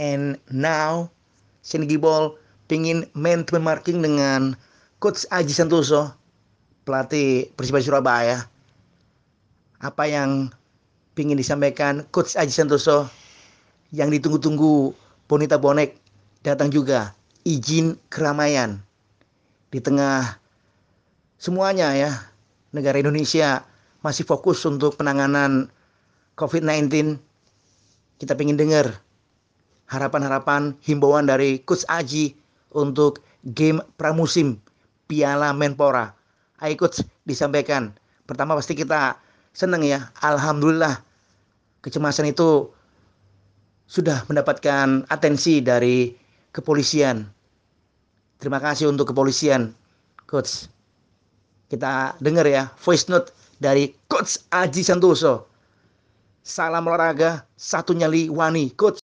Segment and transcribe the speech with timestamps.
[0.00, 1.12] And now
[1.62, 4.56] Shane Gibol pingin man to marking dengan
[5.02, 6.14] Coach Aji Santoso,
[6.86, 8.38] pelatih Persibaya Surabaya.
[9.82, 10.48] Apa yang
[11.18, 13.10] pingin disampaikan Coach Aji Santoso
[13.92, 14.96] yang ditunggu-tunggu
[15.28, 16.00] Bonita Bonek
[16.42, 17.12] datang juga
[17.44, 18.78] izin keramaian
[19.72, 20.38] di tengah
[21.38, 22.10] semuanya ya
[22.70, 23.66] negara Indonesia
[24.00, 25.70] masih fokus untuk penanganan
[26.38, 27.18] COVID-19
[28.18, 29.02] kita ingin dengar
[29.92, 32.32] harapan-harapan himbauan dari Coach Aji
[32.72, 33.20] untuk
[33.52, 34.56] game pramusim
[35.04, 36.16] Piala Menpora.
[36.64, 37.92] Ayo Coach disampaikan.
[38.24, 39.20] Pertama pasti kita
[39.52, 40.08] senang ya.
[40.24, 41.04] Alhamdulillah
[41.84, 42.72] kecemasan itu
[43.84, 46.16] sudah mendapatkan atensi dari
[46.56, 47.28] kepolisian.
[48.40, 49.76] Terima kasih untuk kepolisian,
[50.24, 50.70] Coach.
[51.68, 55.44] Kita dengar ya voice note dari Coach Aji Santoso.
[56.42, 59.01] Salam olahraga, satu nyali wani, Coach.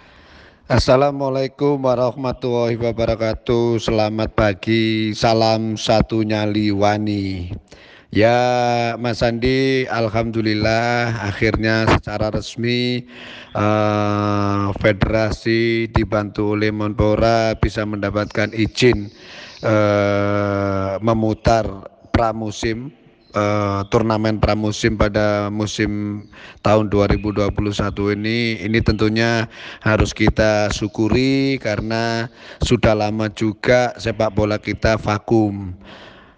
[0.67, 3.79] Assalamualaikum warahmatullahi wabarakatuh.
[3.79, 5.15] Selamat pagi.
[5.15, 7.55] Salam satu nyali wani.
[8.11, 8.35] Ya
[8.99, 13.07] Mas Andi Alhamdulillah akhirnya secara resmi
[13.55, 19.07] uh, Federasi dibantu oleh Monpora bisa mendapatkan izin
[19.63, 21.63] uh, memutar
[22.11, 22.91] pramusim
[23.33, 26.23] uh, turnamen pramusim pada musim
[26.61, 27.49] tahun 2021
[28.15, 29.49] ini ini tentunya
[29.81, 32.31] harus kita syukuri karena
[32.63, 35.73] sudah lama juga sepak bola kita vakum.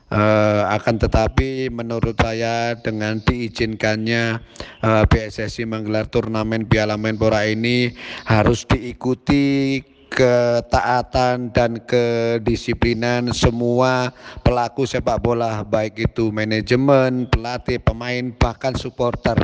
[0.09, 4.41] Uh, akan tetapi menurut saya dengan diizinkannya
[4.81, 7.93] uh, PSSI menggelar turnamen Piala Menpora ini
[8.25, 9.77] harus diikuti
[10.09, 14.09] ketaatan dan kedisiplinan semua
[14.41, 19.37] pelaku sepak bola baik itu manajemen, pelatih, pemain bahkan supporter.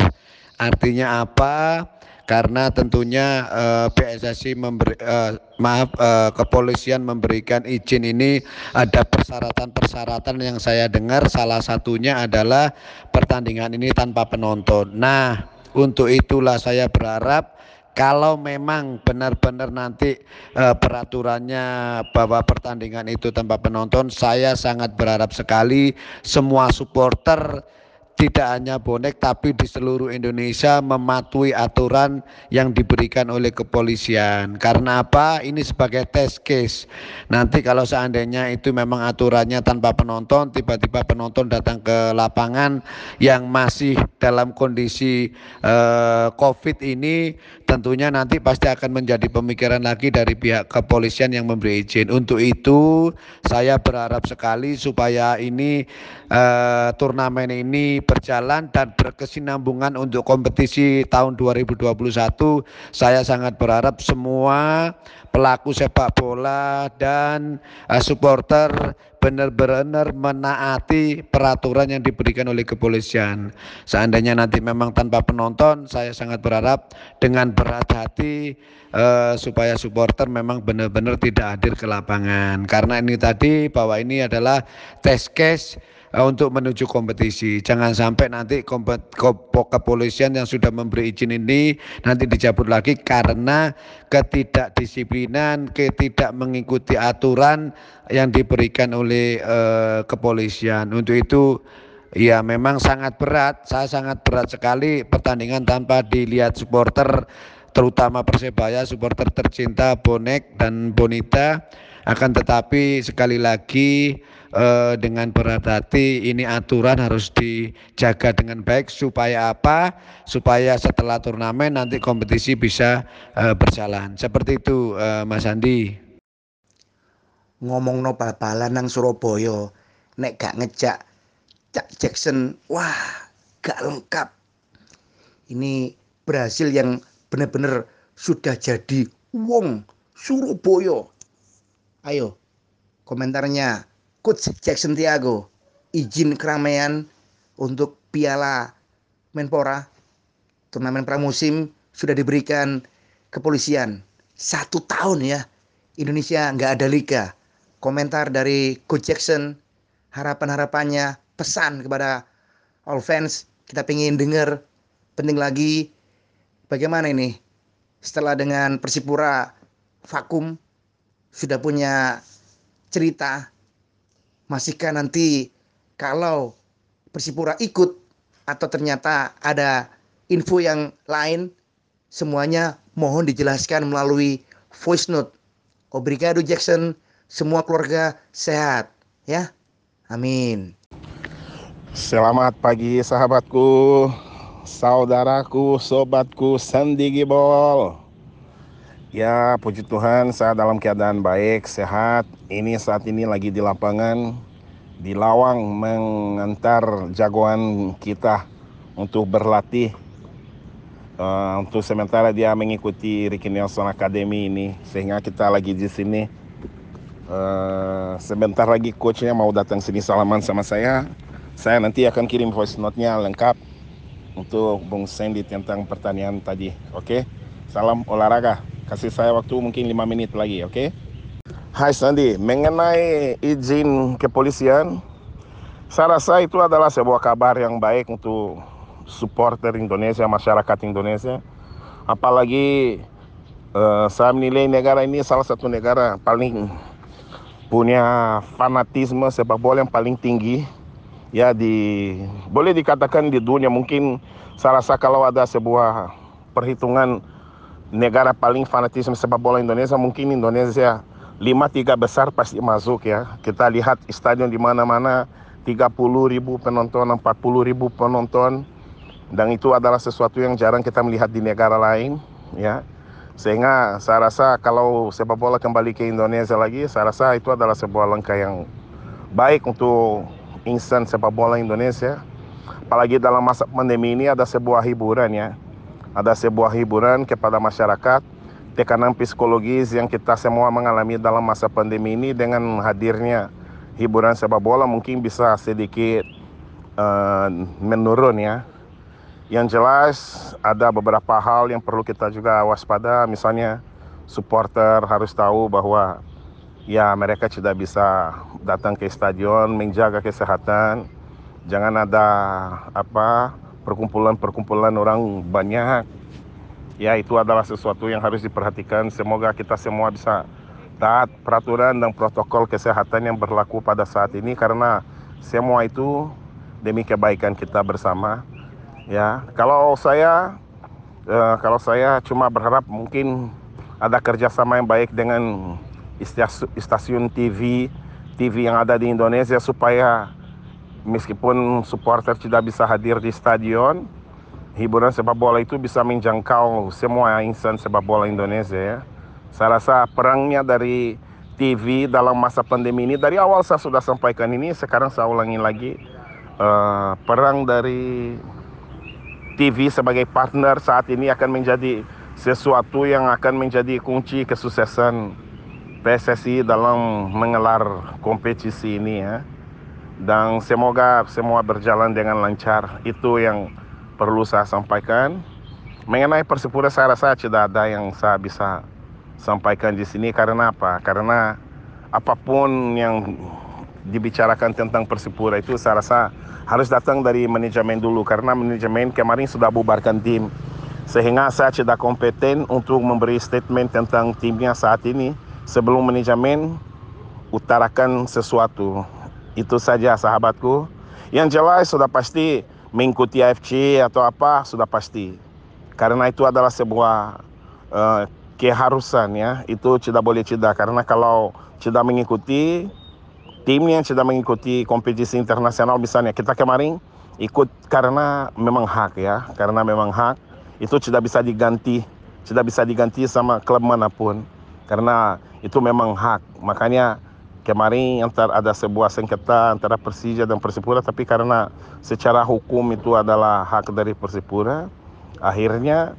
[0.58, 1.86] Artinya apa?
[2.26, 8.42] Karena tentunya uh, eh, PSSI memberi uh, maaf uh, kepolisian memberikan izin ini
[8.74, 12.74] ada persyaratan-persyaratan yang saya dengar salah satunya adalah
[13.14, 14.90] pertandingan ini tanpa penonton.
[14.98, 15.46] Nah,
[15.78, 17.56] untuk itulah saya berharap
[17.96, 20.20] kalau memang benar-benar nanti
[20.60, 21.66] uh, peraturannya
[22.12, 27.64] bahwa pertandingan itu tanpa penonton, saya sangat berharap sekali semua supporter
[28.16, 34.56] tidak hanya bonek tapi di seluruh Indonesia mematuhi aturan yang diberikan oleh kepolisian.
[34.56, 35.44] Karena apa?
[35.44, 36.88] Ini sebagai test case.
[37.28, 42.80] Nanti kalau seandainya itu memang aturannya tanpa penonton, tiba-tiba penonton datang ke lapangan
[43.20, 50.38] yang masih dalam kondisi eh, COVID ini, tentunya nanti pasti akan menjadi pemikiran lagi dari
[50.38, 52.14] pihak kepolisian yang memberi izin.
[52.14, 53.12] Untuk itu,
[53.50, 55.84] saya berharap sekali supaya ini
[56.30, 61.96] eh, turnamen ini berjalan dan berkesinambungan untuk kompetisi tahun 2021
[62.92, 64.92] saya sangat berharap semua
[65.36, 67.60] pelaku sepak bola dan
[67.92, 73.52] uh, supporter benar-benar menaati peraturan yang diberikan oleh kepolisian.
[73.84, 78.56] Seandainya nanti memang tanpa penonton, saya sangat berharap dengan berat hati
[78.96, 82.64] uh, supaya supporter memang benar-benar tidak hadir ke lapangan.
[82.70, 84.64] Karena ini tadi bahwa ini adalah
[85.04, 85.76] test case
[86.24, 87.60] untuk menuju kompetisi.
[87.60, 91.76] Jangan sampai nanti kepolisian yang sudah memberi izin ini
[92.08, 93.76] nanti dicabut lagi karena
[94.08, 97.76] ketidakdisiplinan, ketidak mengikuti aturan
[98.08, 100.96] yang diberikan oleh uh, kepolisian.
[100.96, 101.60] Untuk itu
[102.16, 107.28] Ya memang sangat berat, saya sangat berat sekali pertandingan tanpa dilihat supporter
[107.76, 111.60] terutama Persebaya, supporter tercinta Bonek dan Bonita
[112.06, 114.22] akan tetapi sekali lagi
[114.54, 119.90] eh, dengan berat hati ini aturan harus dijaga dengan baik supaya apa?
[120.30, 123.02] Supaya setelah turnamen nanti kompetisi bisa
[123.34, 124.14] eh, berjalan.
[124.22, 125.98] Seperti itu eh, Mas Andi.
[127.66, 129.74] Ngomong no bal-balan nang Surabaya,
[130.22, 131.02] nek gak ngejak
[131.74, 132.94] Cak Jackson, wah
[133.66, 134.30] gak lengkap.
[135.50, 135.92] Ini
[136.30, 137.02] berhasil yang
[137.34, 139.82] benar-benar sudah jadi wong
[140.14, 141.15] Surabaya.
[142.06, 142.38] Ayo,
[143.10, 143.82] komentarnya.
[144.22, 145.50] Coach Jackson Tiago
[145.90, 147.02] izin keramaian
[147.58, 148.78] untuk Piala
[149.34, 149.90] Menpora.
[150.70, 152.86] Turnamen pramusim sudah diberikan
[153.34, 154.06] kepolisian.
[154.38, 155.40] Satu tahun ya
[155.98, 157.24] Indonesia nggak ada liga.
[157.82, 159.58] Komentar dari Coach Jackson
[160.14, 162.22] harapan-harapannya pesan kepada
[162.86, 164.62] all fans kita pengen dengar
[165.18, 165.90] penting lagi
[166.70, 167.34] bagaimana ini
[168.06, 169.50] setelah dengan Persipura
[170.06, 170.54] vakum
[171.36, 172.24] sudah punya
[172.88, 173.52] cerita
[174.48, 175.52] masihkah nanti
[176.00, 176.56] kalau
[177.12, 177.96] Persipura ikut
[178.48, 179.92] atau ternyata ada
[180.32, 181.52] info yang lain
[182.08, 184.40] semuanya mohon dijelaskan melalui
[184.72, 185.36] voice note.
[185.92, 186.96] Obrigado Jackson,
[187.28, 188.92] semua keluarga sehat
[189.28, 189.52] ya.
[190.12, 190.76] Amin.
[191.96, 194.12] Selamat pagi sahabatku,
[194.68, 198.05] saudaraku, sobatku, Sandi Gibol.
[199.16, 202.28] Ya, puji Tuhan, saya dalam keadaan baik, sehat.
[202.52, 204.36] Ini saat ini lagi di lapangan,
[205.00, 206.84] di Lawang mengantar
[207.16, 208.44] jagoan kita
[208.92, 209.96] untuk berlatih.
[211.16, 216.28] Uh, untuk sementara dia mengikuti Ricky Nelson Academy ini, sehingga kita lagi di sini.
[217.32, 221.08] Uh, sebentar lagi coachnya mau datang sini salaman sama saya.
[221.56, 223.56] Saya nanti akan kirim voice note-nya lengkap
[224.36, 226.76] untuk Bung Sandy tentang pertanyaan tadi.
[226.92, 227.22] Oke, okay?
[227.72, 228.75] salam olahraga.
[228.86, 230.70] Kasih saya waktu mungkin 5 menit lagi, oke?
[230.70, 230.88] Okay?
[231.74, 235.02] Hai Sandy, mengenai izin kepolisian,
[235.90, 238.62] saya rasa itu adalah sebuah kabar yang baik untuk
[239.10, 241.42] supporter Indonesia, masyarakat Indonesia.
[242.06, 243.02] Apalagi
[243.74, 246.70] uh, saya menilai negara ini salah satu negara paling
[247.74, 250.62] punya fanatisme sepak bola yang paling tinggi
[251.34, 252.14] ya di
[252.54, 254.22] boleh dikatakan di dunia mungkin
[254.62, 256.14] saya rasa kalau ada sebuah
[256.54, 257.26] perhitungan
[257.94, 261.06] negara paling fanatisme sepak bola Indonesia mungkin Indonesia
[261.38, 263.38] lima tiga besar pasti masuk ya.
[263.44, 265.28] Kita lihat stadion di mana-mana
[265.68, 265.92] 30
[266.32, 268.66] ribu penonton 40 ribu penonton.
[269.26, 272.22] Dan itu adalah sesuatu yang jarang kita melihat di negara lain
[272.56, 272.86] ya.
[273.36, 278.08] Sehingga saya rasa kalau sepak bola kembali ke Indonesia lagi saya rasa itu adalah sebuah
[278.08, 278.64] langkah yang
[279.36, 280.24] baik untuk
[280.64, 282.24] insan sepak bola Indonesia.
[282.86, 285.58] Apalagi dalam masa pandemi ini ada sebuah hiburan ya
[286.16, 288.24] ada sebuah hiburan kepada masyarakat
[288.80, 293.52] tekanan psikologis yang kita semua mengalami dalam masa pandemi ini dengan hadirnya
[294.00, 296.24] hiburan sepak bola mungkin bisa sedikit
[296.96, 297.48] uh,
[297.84, 298.56] menurun ya.
[299.46, 300.18] Yang jelas
[300.66, 303.78] ada beberapa hal yang perlu kita juga waspada misalnya
[304.26, 306.18] supporter harus tahu bahwa
[306.90, 308.34] ya mereka tidak bisa
[308.66, 311.06] datang ke stadion menjaga kesehatan
[311.70, 312.28] jangan ada
[312.94, 313.54] apa
[313.86, 316.04] perkumpulan-perkumpulan orang banyak.
[316.98, 319.14] Ya itu adalah sesuatu yang harus diperhatikan.
[319.14, 320.44] Semoga kita semua bisa
[320.98, 325.04] taat peraturan dan protokol kesehatan yang berlaku pada saat ini karena
[325.44, 326.32] semua itu
[326.82, 328.42] demi kebaikan kita bersama.
[329.06, 330.58] Ya kalau saya
[331.30, 333.54] eh, kalau saya cuma berharap mungkin
[334.02, 335.76] ada kerjasama yang baik dengan
[336.80, 337.92] stasiun TV
[338.36, 340.32] TV yang ada di Indonesia supaya
[341.06, 344.10] meskipun supporter tidak bisa hadir di stadion,
[344.76, 349.00] hiburan sepak bola itu bisa menjangkau semua insan sepak bola Indonesia ya.
[349.54, 351.16] Saya rasa perangnya dari
[351.56, 355.92] TV dalam masa pandemi ini dari awal saya sudah sampaikan ini, sekarang saya ulangi lagi
[356.60, 358.36] uh, perang dari
[359.56, 362.04] TV sebagai partner saat ini akan menjadi
[362.36, 365.32] sesuatu yang akan menjadi kunci kesuksesan
[366.04, 369.55] PSSI dalam mengelar kompetisi ini ya
[370.22, 373.04] dan semoga semua berjalan dengan lancar.
[373.04, 373.72] Itu yang
[374.16, 375.44] perlu saya sampaikan.
[376.06, 378.86] Mengenai Persipura saya rasa tidak ada yang saya bisa
[379.42, 381.02] sampaikan di sini karena apa?
[381.02, 381.58] Karena
[382.14, 383.36] apa pun yang
[384.06, 386.30] dibicarakan tentang Persipura itu saya rasa
[386.70, 390.48] harus datang dari manajemen dulu karena manajemen kemarin sudah bubarkan tim
[391.06, 395.34] sehingga saya tidak kompeten untuk memberi statement tentang timnya saat ini
[395.66, 396.78] sebelum manajemen
[397.54, 399.06] utarakan sesuatu
[399.56, 400.88] itu saja sahabatku.
[401.32, 402.62] Yang jelas sudah pasti
[402.96, 405.36] mengikuti AFC atau apa sudah pasti.
[405.96, 407.40] Karena itu adalah sebuah
[407.92, 408.22] uh,
[408.56, 409.64] keharusan ya.
[409.68, 412.88] Itu tidak boleh tidak karena kalau tidak mengikuti
[413.66, 417.02] tim yang tidak mengikuti kompetisi internasional misalnya kita kemarin
[417.42, 420.40] ikut karena memang hak ya, karena memang hak
[420.80, 422.04] itu tidak bisa diganti,
[422.48, 424.46] tidak bisa diganti sama klub mana pun
[424.88, 426.40] karena itu memang hak.
[426.62, 427.20] Makanya
[427.66, 431.74] kemarin antar ada sebuah sengketa antara Persija dan Persipura tapi karena
[432.06, 434.86] secara hukum itu adalah hak dari Persipura
[435.42, 436.14] akhirnya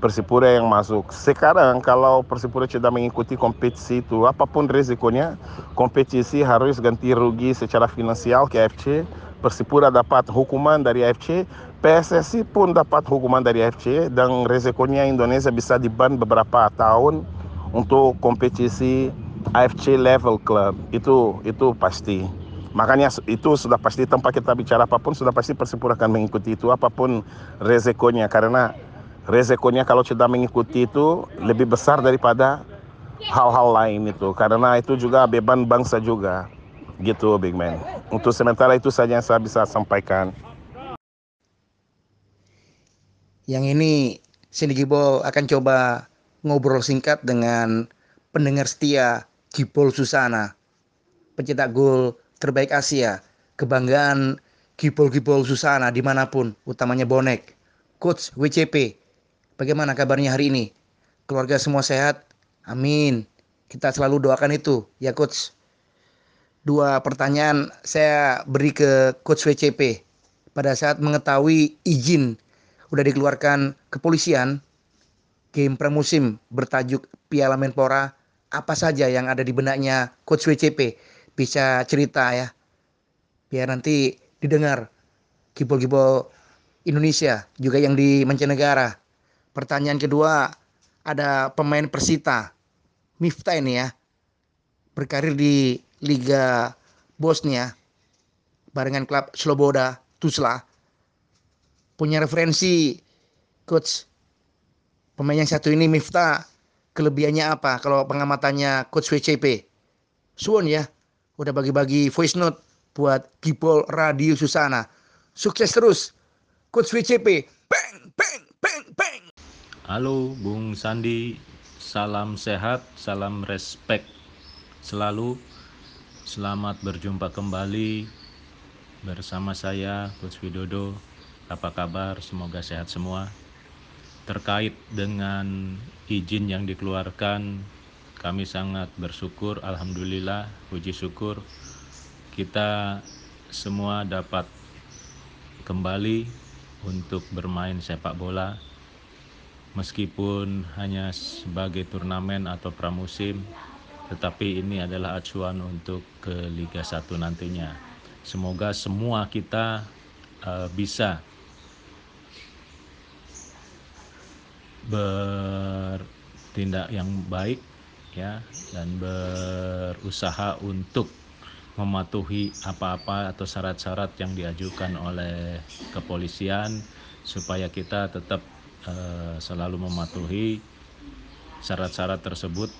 [0.00, 1.12] Persipura yang masuk.
[1.12, 5.36] Sekarang kalau Persipura tidak mengikuti kompetisi itu apa pun risikonya
[5.76, 9.04] kompetisi harus ganti rugi secara finansial ke AFC.
[9.44, 11.44] Persipura dapat hukuman dari AFC,
[11.84, 17.24] PSSI pun dapat hukuman dari AFC dan risikonya Indonesia bisa diban beberapa tahun
[17.76, 19.12] untuk kompetisi
[19.56, 22.24] AFC level club itu itu pasti.
[22.70, 26.70] Makanya itu sudah pasti tempat kita bicara apa pun sudah pasti Persipura akan mengikuti itu
[26.70, 27.26] apa pun
[27.58, 28.70] resikonya karena
[29.26, 32.62] resikonya kalau sudah mengikuti itu lebih besar daripada
[33.26, 36.46] hal-hal lain itu karena itu juga beban bangsa juga
[37.02, 37.80] gitu Big Man.
[38.12, 40.30] Untuk sementara itu saja yang saya bisa sampaikan.
[43.50, 43.92] Yang ini
[44.54, 46.06] Cindy Gibo akan coba
[46.46, 47.90] ngobrol singkat dengan
[48.30, 50.54] pendengar setia Gipol Susana,
[51.34, 53.18] pencetak gol terbaik Asia,
[53.58, 54.38] kebanggaan
[54.78, 57.58] Gipol-Gipol Susana di mana pun, utamanya bonek.
[58.00, 58.96] Coach WCP,
[59.58, 60.64] bagaimana kabarnya hari ini?
[61.26, 62.24] Keluarga semua sehat?
[62.64, 63.28] Amin.
[63.66, 65.52] Kita selalu doakan itu, ya Coach.
[66.62, 70.06] Dua pertanyaan saya beri ke Coach WCP.
[70.54, 72.38] Pada saat mengetahui izin
[72.94, 74.62] udah dikeluarkan kepolisian,
[75.50, 78.14] game pramusim bertajuk Piala Menpora,
[78.50, 80.98] apa saja yang ada di benaknya Coach WCP?
[81.34, 82.50] Bisa cerita ya,
[83.48, 84.90] biar nanti didengar
[85.54, 86.26] gibol-gibol
[86.84, 88.98] Indonesia juga yang di mancanegara.
[89.54, 90.50] Pertanyaan kedua
[91.06, 92.52] ada pemain Persita
[93.20, 93.92] Miftah ini ya
[94.96, 96.72] berkarir di Liga
[97.20, 97.68] Bosnia
[98.72, 100.56] barengan klub Sloboda Tuzla
[102.00, 102.96] punya referensi
[103.68, 104.08] coach
[105.20, 106.48] pemain yang satu ini Miftah
[106.92, 109.70] kelebihannya apa kalau pengamatannya coach WCP
[110.40, 110.88] Suwon ya
[111.36, 112.64] udah bagi-bagi voice note
[112.96, 114.88] buat Gipol Radio Susana.
[115.36, 116.16] Sukses terus.
[116.72, 117.44] Coach WCP.
[117.68, 119.22] Bang, bang, bang, bang.
[119.84, 121.36] Halo Bung Sandi,
[121.76, 124.08] salam sehat, salam respect
[124.80, 125.36] selalu.
[126.24, 128.08] Selamat berjumpa kembali
[129.04, 130.96] bersama saya Coach Widodo.
[131.52, 132.16] Apa kabar?
[132.24, 133.28] Semoga sehat semua.
[134.30, 135.74] Terkait dengan
[136.06, 137.66] izin yang dikeluarkan,
[138.22, 141.42] kami sangat bersyukur, alhamdulillah, puji syukur.
[142.30, 143.02] Kita
[143.50, 144.46] semua dapat
[145.66, 146.30] kembali
[146.86, 148.54] untuk bermain sepak bola
[149.74, 153.42] meskipun hanya sebagai turnamen atau pramusim
[154.14, 157.70] tetapi ini adalah acuan untuk ke Liga 1 nantinya.
[158.26, 159.86] Semoga semua kita
[160.42, 161.22] uh, bisa
[164.88, 166.08] bertindak
[166.88, 167.60] yang baik
[168.16, 171.10] ya dan berusaha untuk
[171.78, 175.60] mematuhi apa-apa atau syarat-syarat yang diajukan oleh
[175.90, 176.84] kepolisian
[177.24, 178.42] supaya kita tetap
[178.86, 180.60] uh, selalu mematuhi
[181.60, 182.70] syarat-syarat tersebut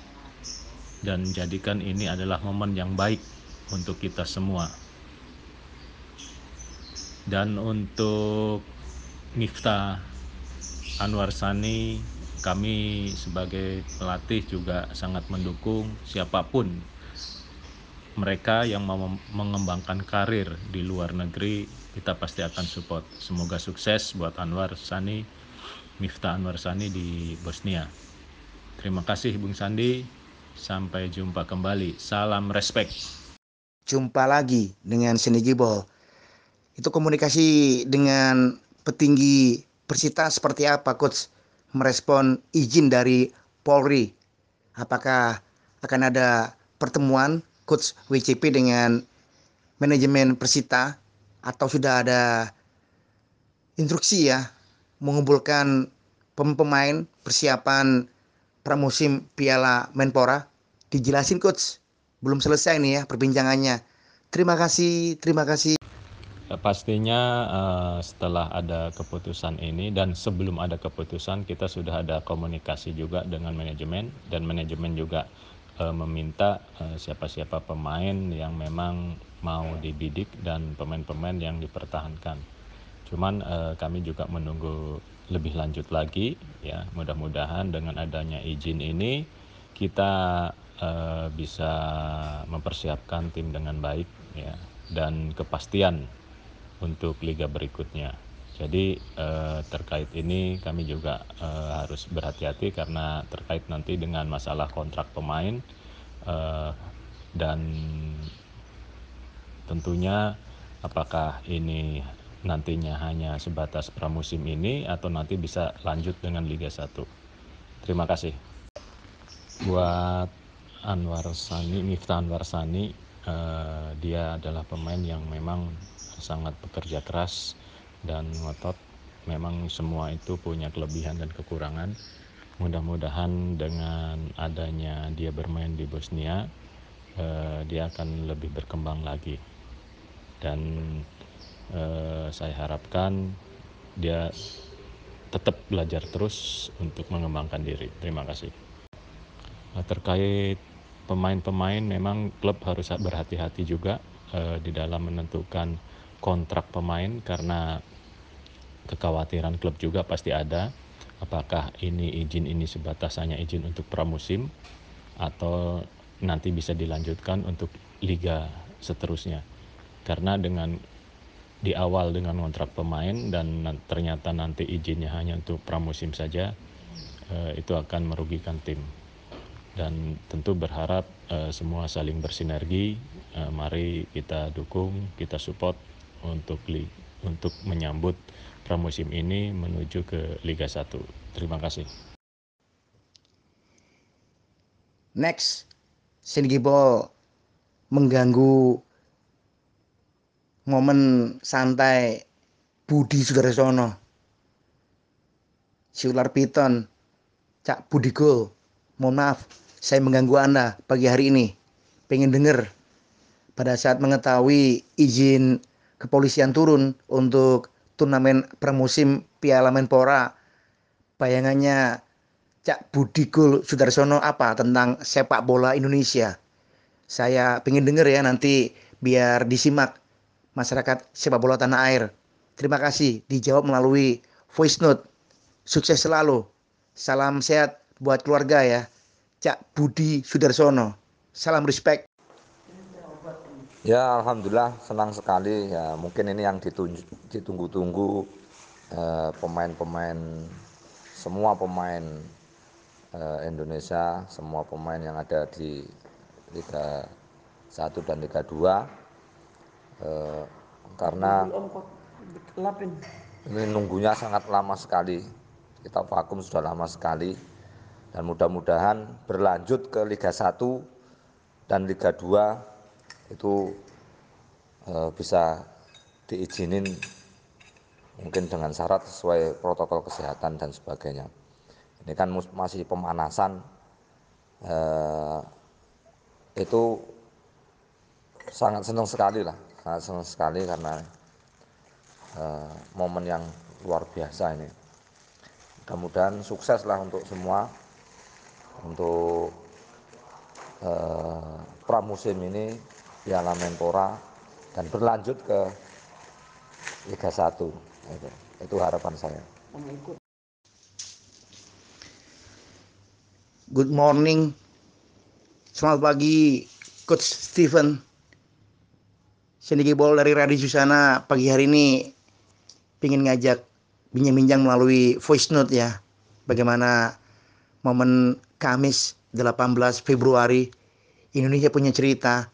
[1.00, 3.21] dan jadikan ini adalah momen yang baik
[3.73, 4.69] untuk kita semua.
[7.25, 8.64] Dan untuk
[9.30, 10.10] Miftah
[11.00, 11.97] Anwar Sani
[12.45, 16.69] kami sebagai pelatih juga sangat mendukung siapa pun
[18.21, 21.64] mereka yang mau mengembangkan karir di luar negeri
[21.97, 23.02] kita pasti akan support.
[23.16, 25.25] Semoga sukses buat Anwar Sani
[26.00, 27.85] Miftah Anwar Sani di Bosnia.
[28.80, 30.04] Terima kasih Bung Sandi.
[30.57, 31.97] Sampai jumpa kembali.
[31.97, 32.92] Salam respect.
[33.88, 35.85] Jumpa lagi dengan Seni Gibol.
[36.76, 41.26] Itu komunikasi dengan petinggi Persita seperti apa coach?
[41.75, 43.26] Merespon izin dari
[43.66, 44.14] Polri.
[44.78, 45.42] Apakah
[45.82, 49.02] akan ada pertemuan coach WCP dengan
[49.82, 50.94] manajemen Persita?
[51.42, 52.54] Atau sudah ada
[53.75, 54.47] instruksi ya
[55.02, 55.90] mengumpulkan
[56.38, 58.06] pemain persiapan
[58.62, 60.47] pramusim Piala Menpora?
[60.94, 61.82] Dijelasin coach.
[62.23, 63.82] Belum selesai nih ya perbincangannya.
[64.30, 65.80] Terima kasih terima kasih
[66.59, 73.23] pastinya uh, setelah ada keputusan ini dan sebelum ada keputusan kita sudah ada komunikasi juga
[73.23, 75.30] dengan manajemen dan manajemen juga
[75.78, 76.59] uh, meminta
[76.99, 79.14] siapa-siapa pemain yang memang
[79.47, 82.37] mau dibidik dan pemain-pemain yang dipertahankan.
[83.07, 83.42] Cuman
[83.75, 85.02] kami juga menunggu
[85.35, 86.87] lebih lanjut lagi ya.
[86.95, 89.26] Mudah-mudahan dengan adanya izin ini
[89.75, 90.47] kita
[91.35, 91.73] bisa
[92.47, 94.07] mempersiapkan tim dengan baik
[94.38, 94.54] ya
[94.95, 96.07] dan kepastian
[96.81, 98.17] untuk liga berikutnya.
[98.61, 105.09] Jadi eh, terkait ini kami juga eh, harus berhati-hati karena terkait nanti dengan masalah kontrak
[105.17, 105.57] pemain
[106.29, 106.71] eh,
[107.33, 107.61] dan
[109.71, 110.35] tentunya
[110.83, 112.03] apakah ini
[112.41, 117.05] nantinya hanya sebatas pramusim ini atau nanti bisa lanjut dengan Liga 1.
[117.85, 118.33] Terima kasih.
[119.69, 120.29] Buat
[120.81, 122.97] Anwar Sani, Miftah Anwar Sani,
[123.27, 125.73] eh, dia adalah pemain yang memang
[126.21, 127.57] sangat bekerja keras
[128.05, 128.77] dan ngotot.
[129.29, 131.93] Memang semua itu punya kelebihan dan kekurangan.
[132.61, 136.45] Mudah-mudahan dengan adanya dia bermain di Bosnia
[137.17, 139.37] eh, dia akan lebih berkembang lagi.
[140.41, 140.61] Dan
[141.73, 143.33] eh, saya harapkan
[143.97, 144.33] dia
[145.31, 147.89] tetap belajar terus untuk mengembangkan diri.
[148.03, 148.50] Terima kasih.
[149.71, 150.59] Nah, terkait
[151.11, 153.99] pemain-pemain memang klub harus berhati-hati juga
[154.31, 155.75] eh, di dalam menentukan
[156.23, 157.83] kontrak pemain karena
[158.87, 160.71] kekhawatiran klub juga pasti ada
[161.19, 164.47] apakah ini izin ini sebatas hanya izin untuk pramusim
[165.19, 165.83] atau
[166.25, 167.69] nanti bisa dilanjutkan untuk
[168.00, 168.49] liga
[168.81, 169.45] seterusnya.
[170.05, 170.81] Karena dengan
[171.61, 176.57] di awal dengan kontrak pemain dan ternyata nanti izinnya hanya untuk pramusim saja,
[177.29, 178.81] eh, itu akan merugikan tim.
[179.81, 183.01] Dan tentu berharap eh, semua saling bersinergi.
[183.33, 185.81] Eh, mari kita dukung, kita support
[186.21, 186.61] untuk
[187.25, 188.13] untuk menyambut
[188.69, 190.85] pramusim ini menuju ke Liga 1.
[191.33, 191.89] Terima kasih.
[195.17, 195.65] Next,
[196.21, 197.11] Singapore
[197.91, 198.79] mengganggu
[200.71, 201.01] momen
[201.43, 202.23] santai
[202.87, 203.99] Budi Sudarsono.
[205.91, 206.87] Si ular piton,
[207.67, 208.55] Cak Budi Go,
[209.03, 209.43] mohon maaf,
[209.81, 211.57] saya mengganggu Anda pagi hari ini.
[212.07, 212.69] Pengen denger
[213.57, 215.57] pada saat mengetahui izin
[215.97, 220.37] kepolisian turun untuk turnamen pramusim Piala Menpora.
[221.17, 222.01] Bayangannya
[222.61, 226.37] Cak Budi Gul Sudarsono apa tentang sepak bola Indonesia?
[227.09, 229.97] Saya pengen denger ya nanti biar disimak
[230.53, 232.03] masyarakat sepak bola tanah air.
[232.61, 234.21] Terima kasih dijawab melalui
[234.53, 235.09] voice note.
[235.65, 236.45] Sukses selalu.
[236.93, 238.81] Salam sehat buat keluarga ya.
[239.40, 241.00] Cak Budi Sudarsono.
[241.32, 242.04] Salam respect.
[243.80, 245.73] Ya alhamdulillah senang sekali.
[245.73, 246.61] Ya mungkin ini yang
[247.32, 248.28] ditunggu-tunggu
[248.92, 250.44] eh, pemain-pemain
[251.16, 252.04] semua pemain
[253.16, 255.88] eh, Indonesia semua pemain yang ada di
[256.52, 257.09] Liga
[257.73, 260.44] 1 dan Liga 2 eh,
[261.00, 261.49] karena
[263.49, 265.25] ini nunggunya sangat lama sekali.
[265.80, 267.50] Kita vakum sudah lama sekali
[268.11, 270.59] dan mudah-mudahan berlanjut ke Liga 1
[271.71, 273.75] dan Liga 2 itu
[274.90, 275.62] eh, bisa
[276.26, 276.87] diizinin
[278.19, 281.26] mungkin dengan syarat sesuai protokol kesehatan dan sebagainya.
[282.05, 283.62] Ini kan masih pemanasan
[284.67, 285.40] eh,
[286.59, 286.99] itu
[288.51, 291.01] sangat senang sekali lah sangat senang sekali karena
[292.37, 293.42] uh, momen yang
[293.85, 294.68] luar biasa ini.
[295.85, 297.66] Mudah-mudahan sukses lah untuk semua
[298.85, 299.53] untuk
[300.85, 302.73] uh, pramusim ini
[303.27, 304.16] Piala Menpora
[304.73, 305.61] dan berlanjut ke
[307.11, 307.57] Liga 1.
[307.61, 308.29] Itu,
[308.64, 309.43] itu harapan saya.
[313.71, 314.51] Good morning.
[315.71, 316.66] Selamat pagi
[317.07, 318.03] Coach Steven.
[319.61, 322.11] Sendiri Bol dari Radio Susana pagi hari ini
[323.01, 323.62] ingin ngajak
[324.11, 326.03] bincang-bincang melalui voice note ya.
[326.51, 327.14] Bagaimana
[327.87, 330.68] momen Kamis 18 Februari
[331.33, 332.53] Indonesia punya cerita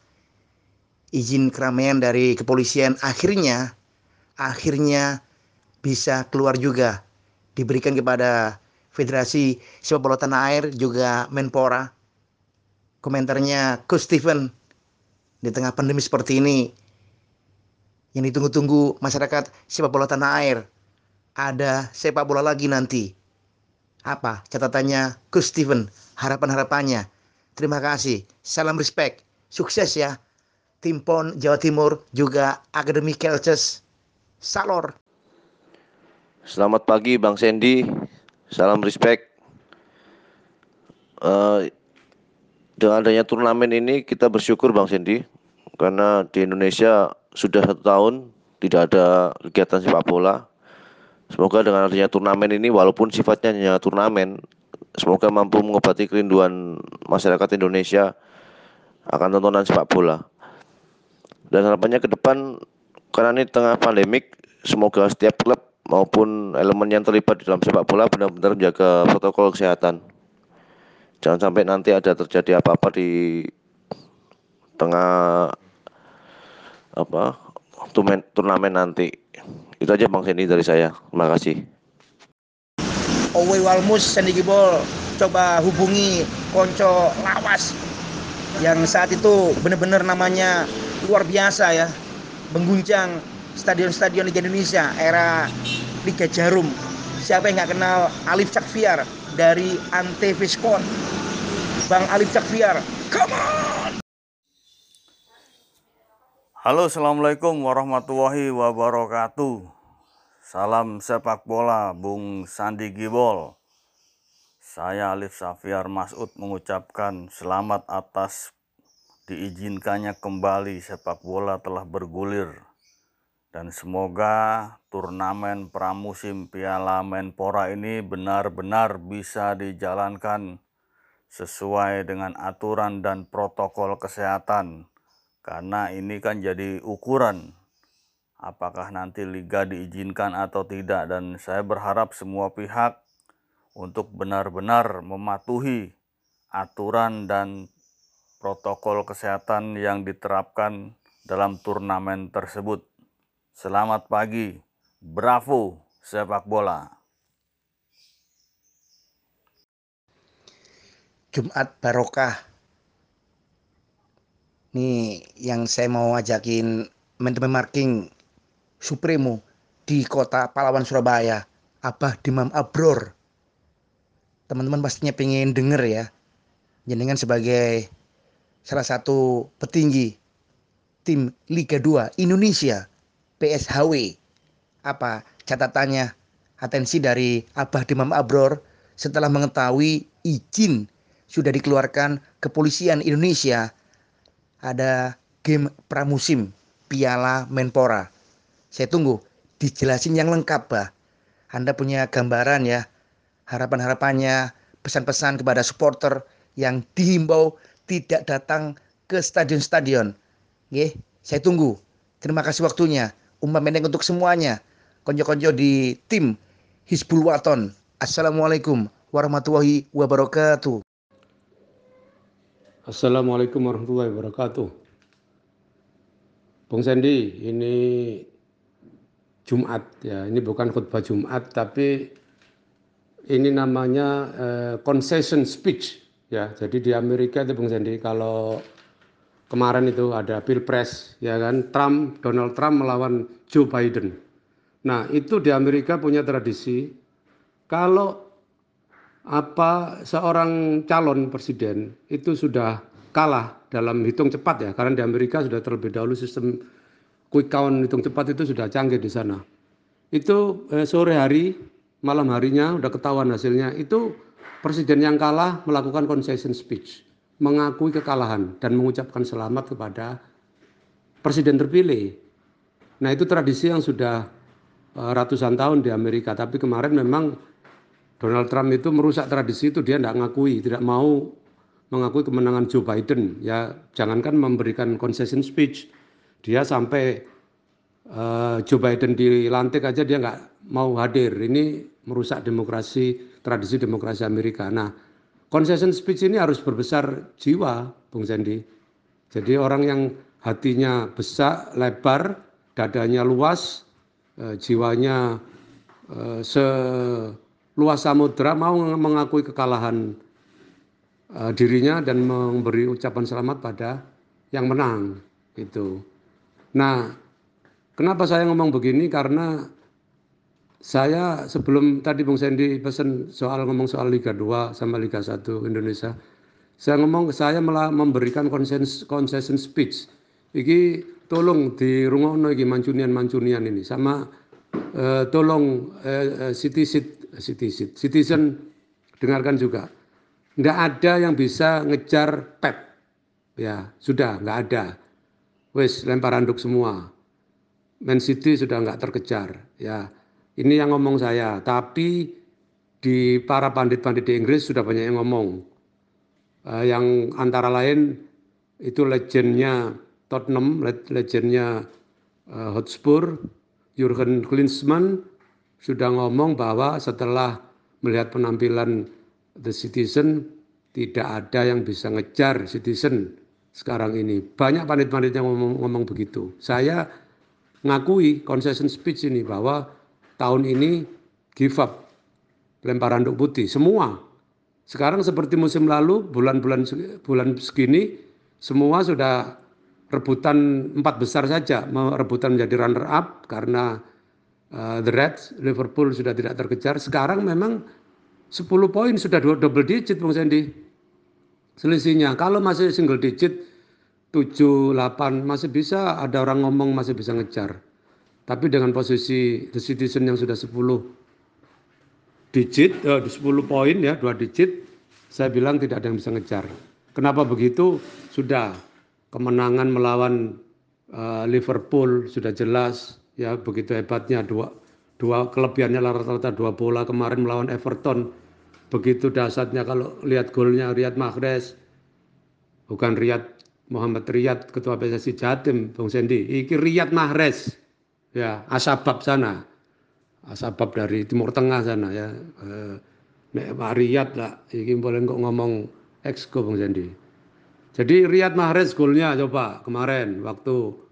[1.10, 3.74] izin keramaian dari kepolisian akhirnya
[4.38, 5.20] akhirnya
[5.82, 7.02] bisa keluar juga
[7.58, 8.62] diberikan kepada
[8.94, 11.92] Federasi Sepak Bola Tanah Air juga Menpora.
[13.04, 14.50] Komentarnya Coach Steven
[15.44, 16.74] di tengah pandemi seperti ini
[18.16, 20.58] yang ditunggu-tunggu masyarakat sepak bola tanah air.
[21.36, 23.12] Ada sepak bola lagi nanti.
[24.06, 25.90] Apa catatannya Gus Steven?
[26.14, 27.10] Harapan-harapannya.
[27.58, 28.22] Terima kasih.
[28.46, 29.26] Salam respect.
[29.50, 30.14] Sukses ya.
[30.78, 33.82] Tim PON Jawa Timur juga Akademi Kelces.
[34.38, 34.94] Salor.
[36.46, 37.82] Selamat pagi Bang Sandy.
[38.46, 39.26] Salam respect.
[41.18, 41.66] Uh,
[42.78, 45.26] dengan adanya turnamen ini kita bersyukur Bang Sandy
[45.82, 48.14] karena di Indonesia sudah satu tahun
[48.62, 50.46] tidak ada kegiatan sepak bola.
[51.26, 54.38] Semoga dengan adanya turnamen ini walaupun sifatnya hanya turnamen,
[54.94, 56.78] semoga mampu mengobati kerinduan
[57.10, 58.14] masyarakat Indonesia
[59.10, 60.22] akan tontonan sepak bola.
[61.50, 62.58] Dan harapannya ke depan
[63.10, 68.10] karena ini tengah pandemik, semoga setiap klub maupun elemen yang terlibat di dalam sepak bola
[68.10, 70.02] benar-benar menjaga protokol kesehatan.
[71.22, 73.42] Jangan sampai nanti ada terjadi apa-apa di
[74.76, 75.50] tengah
[76.96, 77.24] apa
[77.90, 79.08] turnamen, turnamen nanti.
[79.78, 80.92] Itu aja Bang Sandy dari saya.
[81.12, 81.64] Terima kasih.
[83.36, 84.80] Owe Walmus Sandy Gibol
[85.20, 87.76] coba hubungi Konco Lawas
[88.64, 90.64] yang saat itu benar-benar namanya
[91.04, 91.88] luar biasa ya.
[92.56, 93.20] Mengguncang
[93.58, 95.50] stadion-stadion Liga Indonesia era
[96.08, 96.64] Liga Jarum.
[97.20, 98.08] Siapa yang nggak kenal?
[98.30, 99.04] Alif Cakfiar
[99.36, 100.80] dari Ante Viskon
[101.86, 102.80] Bang Alif Cakfiar
[103.12, 104.05] come on
[106.66, 109.70] Halo, assalamualaikum warahmatullahi wabarakatuh.
[110.42, 113.54] Salam sepak bola, Bung Sandi Gibol.
[114.58, 118.50] Saya Alif Safiar Masud mengucapkan selamat atas
[119.30, 122.50] diizinkannya kembali sepak bola telah bergulir.
[123.54, 130.58] Dan semoga turnamen pramusim Piala Menpora ini benar-benar bisa dijalankan
[131.30, 134.90] sesuai dengan aturan dan protokol kesehatan
[135.46, 137.54] karena ini kan jadi ukuran
[138.42, 142.98] apakah nanti liga diizinkan atau tidak dan saya berharap semua pihak
[143.78, 145.94] untuk benar-benar mematuhi
[146.50, 147.70] aturan dan
[148.42, 152.86] protokol kesehatan yang diterapkan dalam turnamen tersebut.
[153.56, 154.56] Selamat pagi,
[155.02, 156.86] bravo sepak bola.
[161.34, 162.45] Jumat Barokah.
[164.76, 166.84] Nih yang saya mau ajakin
[167.16, 168.12] teman-teman marking
[168.76, 169.40] Supremo
[169.88, 171.48] di kota Palawan Surabaya,
[171.80, 173.16] Abah Dimam Abror.
[174.52, 176.04] Teman-teman pastinya pengen denger ya.
[176.84, 177.88] Jenengan sebagai
[178.68, 180.20] salah satu petinggi
[181.08, 182.84] tim Liga 2 Indonesia
[183.40, 184.12] PSHW.
[184.84, 186.12] Apa catatannya?
[186.60, 188.60] Atensi dari Abah Dimam Abror
[188.92, 190.84] setelah mengetahui izin
[191.32, 193.72] sudah dikeluarkan kepolisian Indonesia
[194.62, 196.52] ada game pramusim
[196.86, 198.08] Piala Menpora.
[198.70, 199.22] Saya tunggu
[199.58, 200.88] dijelasin yang lengkap, Bah.
[201.50, 202.84] Anda punya gambaran ya,
[203.48, 206.22] harapan-harapannya, pesan-pesan kepada supporter
[206.54, 207.58] yang dihimbau
[207.90, 210.14] tidak datang ke stadion-stadion.
[211.26, 211.78] Saya tunggu.
[212.22, 213.10] Terima kasih waktunya.
[213.42, 214.62] Umpan pendek untuk semuanya.
[215.06, 216.38] Konjo-konjo di tim
[216.86, 217.74] Hizbul Waton.
[218.02, 220.85] Assalamualaikum warahmatullahi wabarakatuh.
[222.86, 224.70] Assalamualaikum warahmatullahi wabarakatuh.
[226.70, 227.74] Bung Sandy, ini
[229.42, 232.14] Jumat ya, ini bukan khutbah Jumat tapi
[233.26, 235.98] ini namanya eh, concession speech
[236.30, 236.54] ya.
[236.54, 238.62] Jadi di Amerika itu Bung Sandy kalau
[239.50, 244.14] kemarin itu ada pilpres ya kan Trump Donald Trump melawan Joe Biden.
[244.86, 246.94] Nah, itu di Amerika punya tradisi
[247.66, 248.25] kalau
[249.26, 252.78] apa seorang calon presiden itu sudah
[253.10, 254.70] kalah dalam hitung cepat ya?
[254.70, 256.62] Karena di Amerika sudah terlebih dahulu sistem
[257.34, 259.42] quick count hitung cepat itu sudah canggih di sana.
[260.14, 261.58] Itu eh, sore hari
[262.06, 263.74] malam harinya udah ketahuan hasilnya.
[263.74, 264.14] Itu
[264.62, 267.02] presiden yang kalah melakukan concession speech
[267.42, 270.22] mengakui kekalahan dan mengucapkan selamat kepada
[271.20, 272.16] presiden terpilih.
[273.02, 274.30] Nah itu tradisi yang sudah
[274.94, 276.38] eh, ratusan tahun di Amerika.
[276.38, 277.55] Tapi kemarin memang
[278.16, 281.28] Donald Trump itu merusak tradisi itu dia tidak mengakui, tidak mau
[281.92, 283.36] mengakui kemenangan Joe Biden.
[283.44, 285.92] Ya jangankan memberikan concession speech,
[286.40, 287.20] dia sampai
[288.08, 291.36] uh, Joe Biden dilantik aja dia nggak mau hadir.
[291.36, 294.72] Ini merusak demokrasi, tradisi demokrasi Amerika.
[294.72, 294.88] Nah,
[295.52, 298.64] concession speech ini harus berbesar jiwa, Bung Sandy.
[299.28, 300.00] Jadi orang yang
[300.40, 302.40] hatinya besar, lebar,
[302.72, 303.84] dadanya luas,
[304.40, 305.36] uh, jiwanya
[306.08, 306.64] uh, se
[307.76, 310.16] luas samudra mau mengakui kekalahan
[311.36, 313.90] uh, dirinya dan memberi ucapan selamat pada
[314.50, 315.20] yang menang
[315.56, 316.00] itu.
[316.76, 317.12] Nah,
[317.96, 319.68] kenapa saya ngomong begini karena
[320.80, 326.12] saya sebelum tadi Bung Sandy pesan soal ngomong soal Liga 2 sama Liga 1 Indonesia,
[326.76, 330.08] saya ngomong saya malah memberikan concession speech.
[330.56, 334.24] Iki tolong di rumah iki mancunian-mancunian ini sama
[334.94, 338.72] uh, tolong uh, uh, citizen citizen, citizen
[339.20, 339.88] dengarkan juga.
[340.56, 342.76] Tidak ada yang bisa ngejar Pep.
[343.56, 344.96] Ya, sudah nggak ada.
[345.76, 347.12] Wes lempar handuk semua.
[348.00, 349.60] Man City sudah nggak terkejar.
[349.76, 350.08] Ya,
[350.56, 351.60] ini yang ngomong saya.
[351.60, 352.32] Tapi
[353.00, 355.60] di para pandit-pandit di Inggris sudah banyak yang ngomong.
[356.66, 358.16] Uh, yang antara lain
[358.80, 359.94] itu legendnya
[360.32, 361.86] Tottenham, legendnya
[362.50, 363.38] uh, Hotspur,
[363.94, 365.22] Jurgen Klinsmann,
[365.80, 367.60] sudah ngomong bahwa setelah
[368.00, 369.08] melihat penampilan
[369.56, 370.44] The Citizen
[370.96, 373.36] tidak ada yang bisa ngejar Citizen
[373.76, 374.40] sekarang ini.
[374.40, 376.56] Banyak pandit-pandit yang ngomong, ngomong begitu.
[376.56, 377.04] Saya
[377.84, 379.84] ngakui concession speech ini bahwa
[380.40, 381.04] tahun ini
[381.52, 382.08] give up
[382.84, 384.16] lempar handuk putih semua.
[384.86, 386.86] Sekarang seperti musim lalu bulan-bulan
[387.26, 388.16] bulan segini
[388.62, 389.58] semua sudah
[390.14, 391.82] rebutan empat besar saja,
[392.14, 393.98] rebutan menjadi runner up karena
[394.72, 396.98] uh, the Reds, Liverpool sudah tidak terkejar.
[396.98, 397.84] Sekarang memang
[398.50, 400.70] 10 poin sudah double digit Bung Sandy.
[401.76, 402.32] Selisihnya.
[402.40, 403.60] Kalau masih single digit
[404.32, 407.76] 7, 8 masih bisa ada orang ngomong masih bisa ngejar.
[408.46, 410.72] Tapi dengan posisi The Citizen yang sudah 10
[412.54, 414.86] digit, eh, 10 poin ya, 2 digit,
[415.28, 416.64] saya bilang tidak ada yang bisa ngejar.
[417.12, 418.00] Kenapa begitu?
[418.32, 418.72] Sudah
[419.32, 420.56] kemenangan melawan
[421.12, 424.72] uh, Liverpool sudah jelas, ya begitu hebatnya dua
[425.20, 426.52] dua kelebihannya rata-rata.
[426.52, 428.32] Dua bola kemarin melawan Everton.
[428.92, 431.74] Begitu dasarnya kalau lihat golnya Riyad Mahrez.
[432.86, 433.42] Bukan Riyad
[433.90, 436.46] Muhammad Riyad ketua PSSI Jatim Bung Sendi.
[436.62, 437.74] Iki Riyad Mahrez.
[438.36, 439.66] Ya asabab sana.
[440.46, 442.30] Asabab dari Timur Tengah sana ya.
[442.62, 442.94] Eh,
[443.58, 445.90] nek Riyad lah iki boleh kok ngomong
[446.22, 447.10] exco Bung Sendi.
[447.96, 451.05] Jadi Riyad Mahrez golnya coba kemarin waktu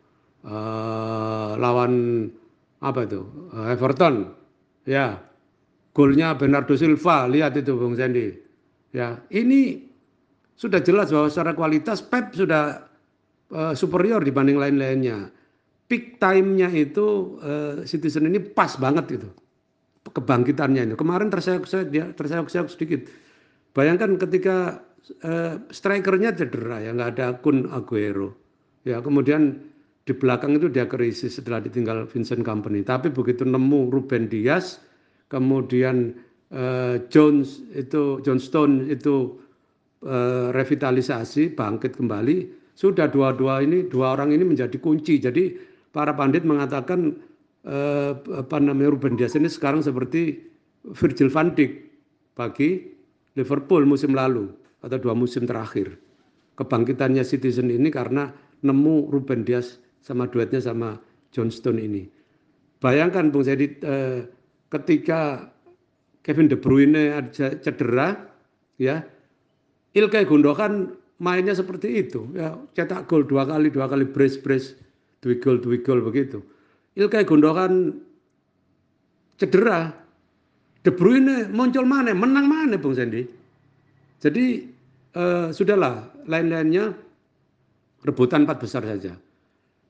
[0.44, 1.92] eh, lawan
[2.84, 3.20] apa itu?
[3.56, 4.14] Eh, Everton.
[4.84, 5.20] Ya.
[5.94, 7.26] Golnya Bernardo Silva.
[7.30, 8.34] Lihat itu Bung Sandy.
[8.94, 9.90] Ya ini
[10.54, 12.86] sudah jelas bahwa secara kualitas Pep sudah
[13.50, 15.34] uh, superior dibanding lain-lainnya.
[15.90, 19.28] Peak time-nya itu uh, Citizen ini pas banget gitu
[20.10, 23.08] kebangkitannya ini kemarin terseok-seok dia terseok-seok sedikit.
[23.72, 24.84] Bayangkan ketika
[25.24, 28.36] uh, strikernya cedera ya nggak ada Kun Aguero.
[28.84, 29.64] Ya kemudian
[30.04, 32.84] di belakang itu dia krisis setelah ditinggal Vincent Company.
[32.84, 34.84] Tapi begitu nemu Ruben Dias
[35.32, 36.12] kemudian
[36.52, 39.40] uh, Jones itu Johnstone itu
[40.04, 45.16] uh, revitalisasi bangkit kembali sudah dua-dua ini dua orang ini menjadi kunci.
[45.16, 45.56] Jadi
[45.88, 47.16] para pandit mengatakan
[47.64, 48.12] uh,
[48.44, 50.36] apa namanya Ruben Dias ini sekarang seperti
[50.84, 51.72] Virgil van Dijk
[52.36, 52.92] bagi
[53.40, 54.52] Liverpool musim lalu
[54.84, 55.96] atau dua musim terakhir.
[56.60, 61.00] Kebangkitannya Citizen ini karena nemu Ruben Dias sama duetnya sama
[61.32, 62.04] Johnstone ini
[62.84, 64.28] bayangkan Bung Jadi uh,
[64.68, 65.48] ketika
[66.20, 68.12] Kevin De Bruyne cedera,
[68.76, 69.00] ya
[69.96, 74.76] Ilkay Gundogan mainnya seperti itu, ya cetak gol dua kali, dua kali brace brace,
[75.24, 76.44] dua gol dua gol begitu.
[77.00, 77.96] Ilkay Gundogan
[79.40, 79.92] cedera,
[80.84, 83.24] De Bruyne muncul mana, menang mana Bung Sandy.
[84.20, 84.44] Jadi
[85.12, 86.92] eh, sudahlah, lain-lainnya
[88.04, 89.12] rebutan empat besar saja.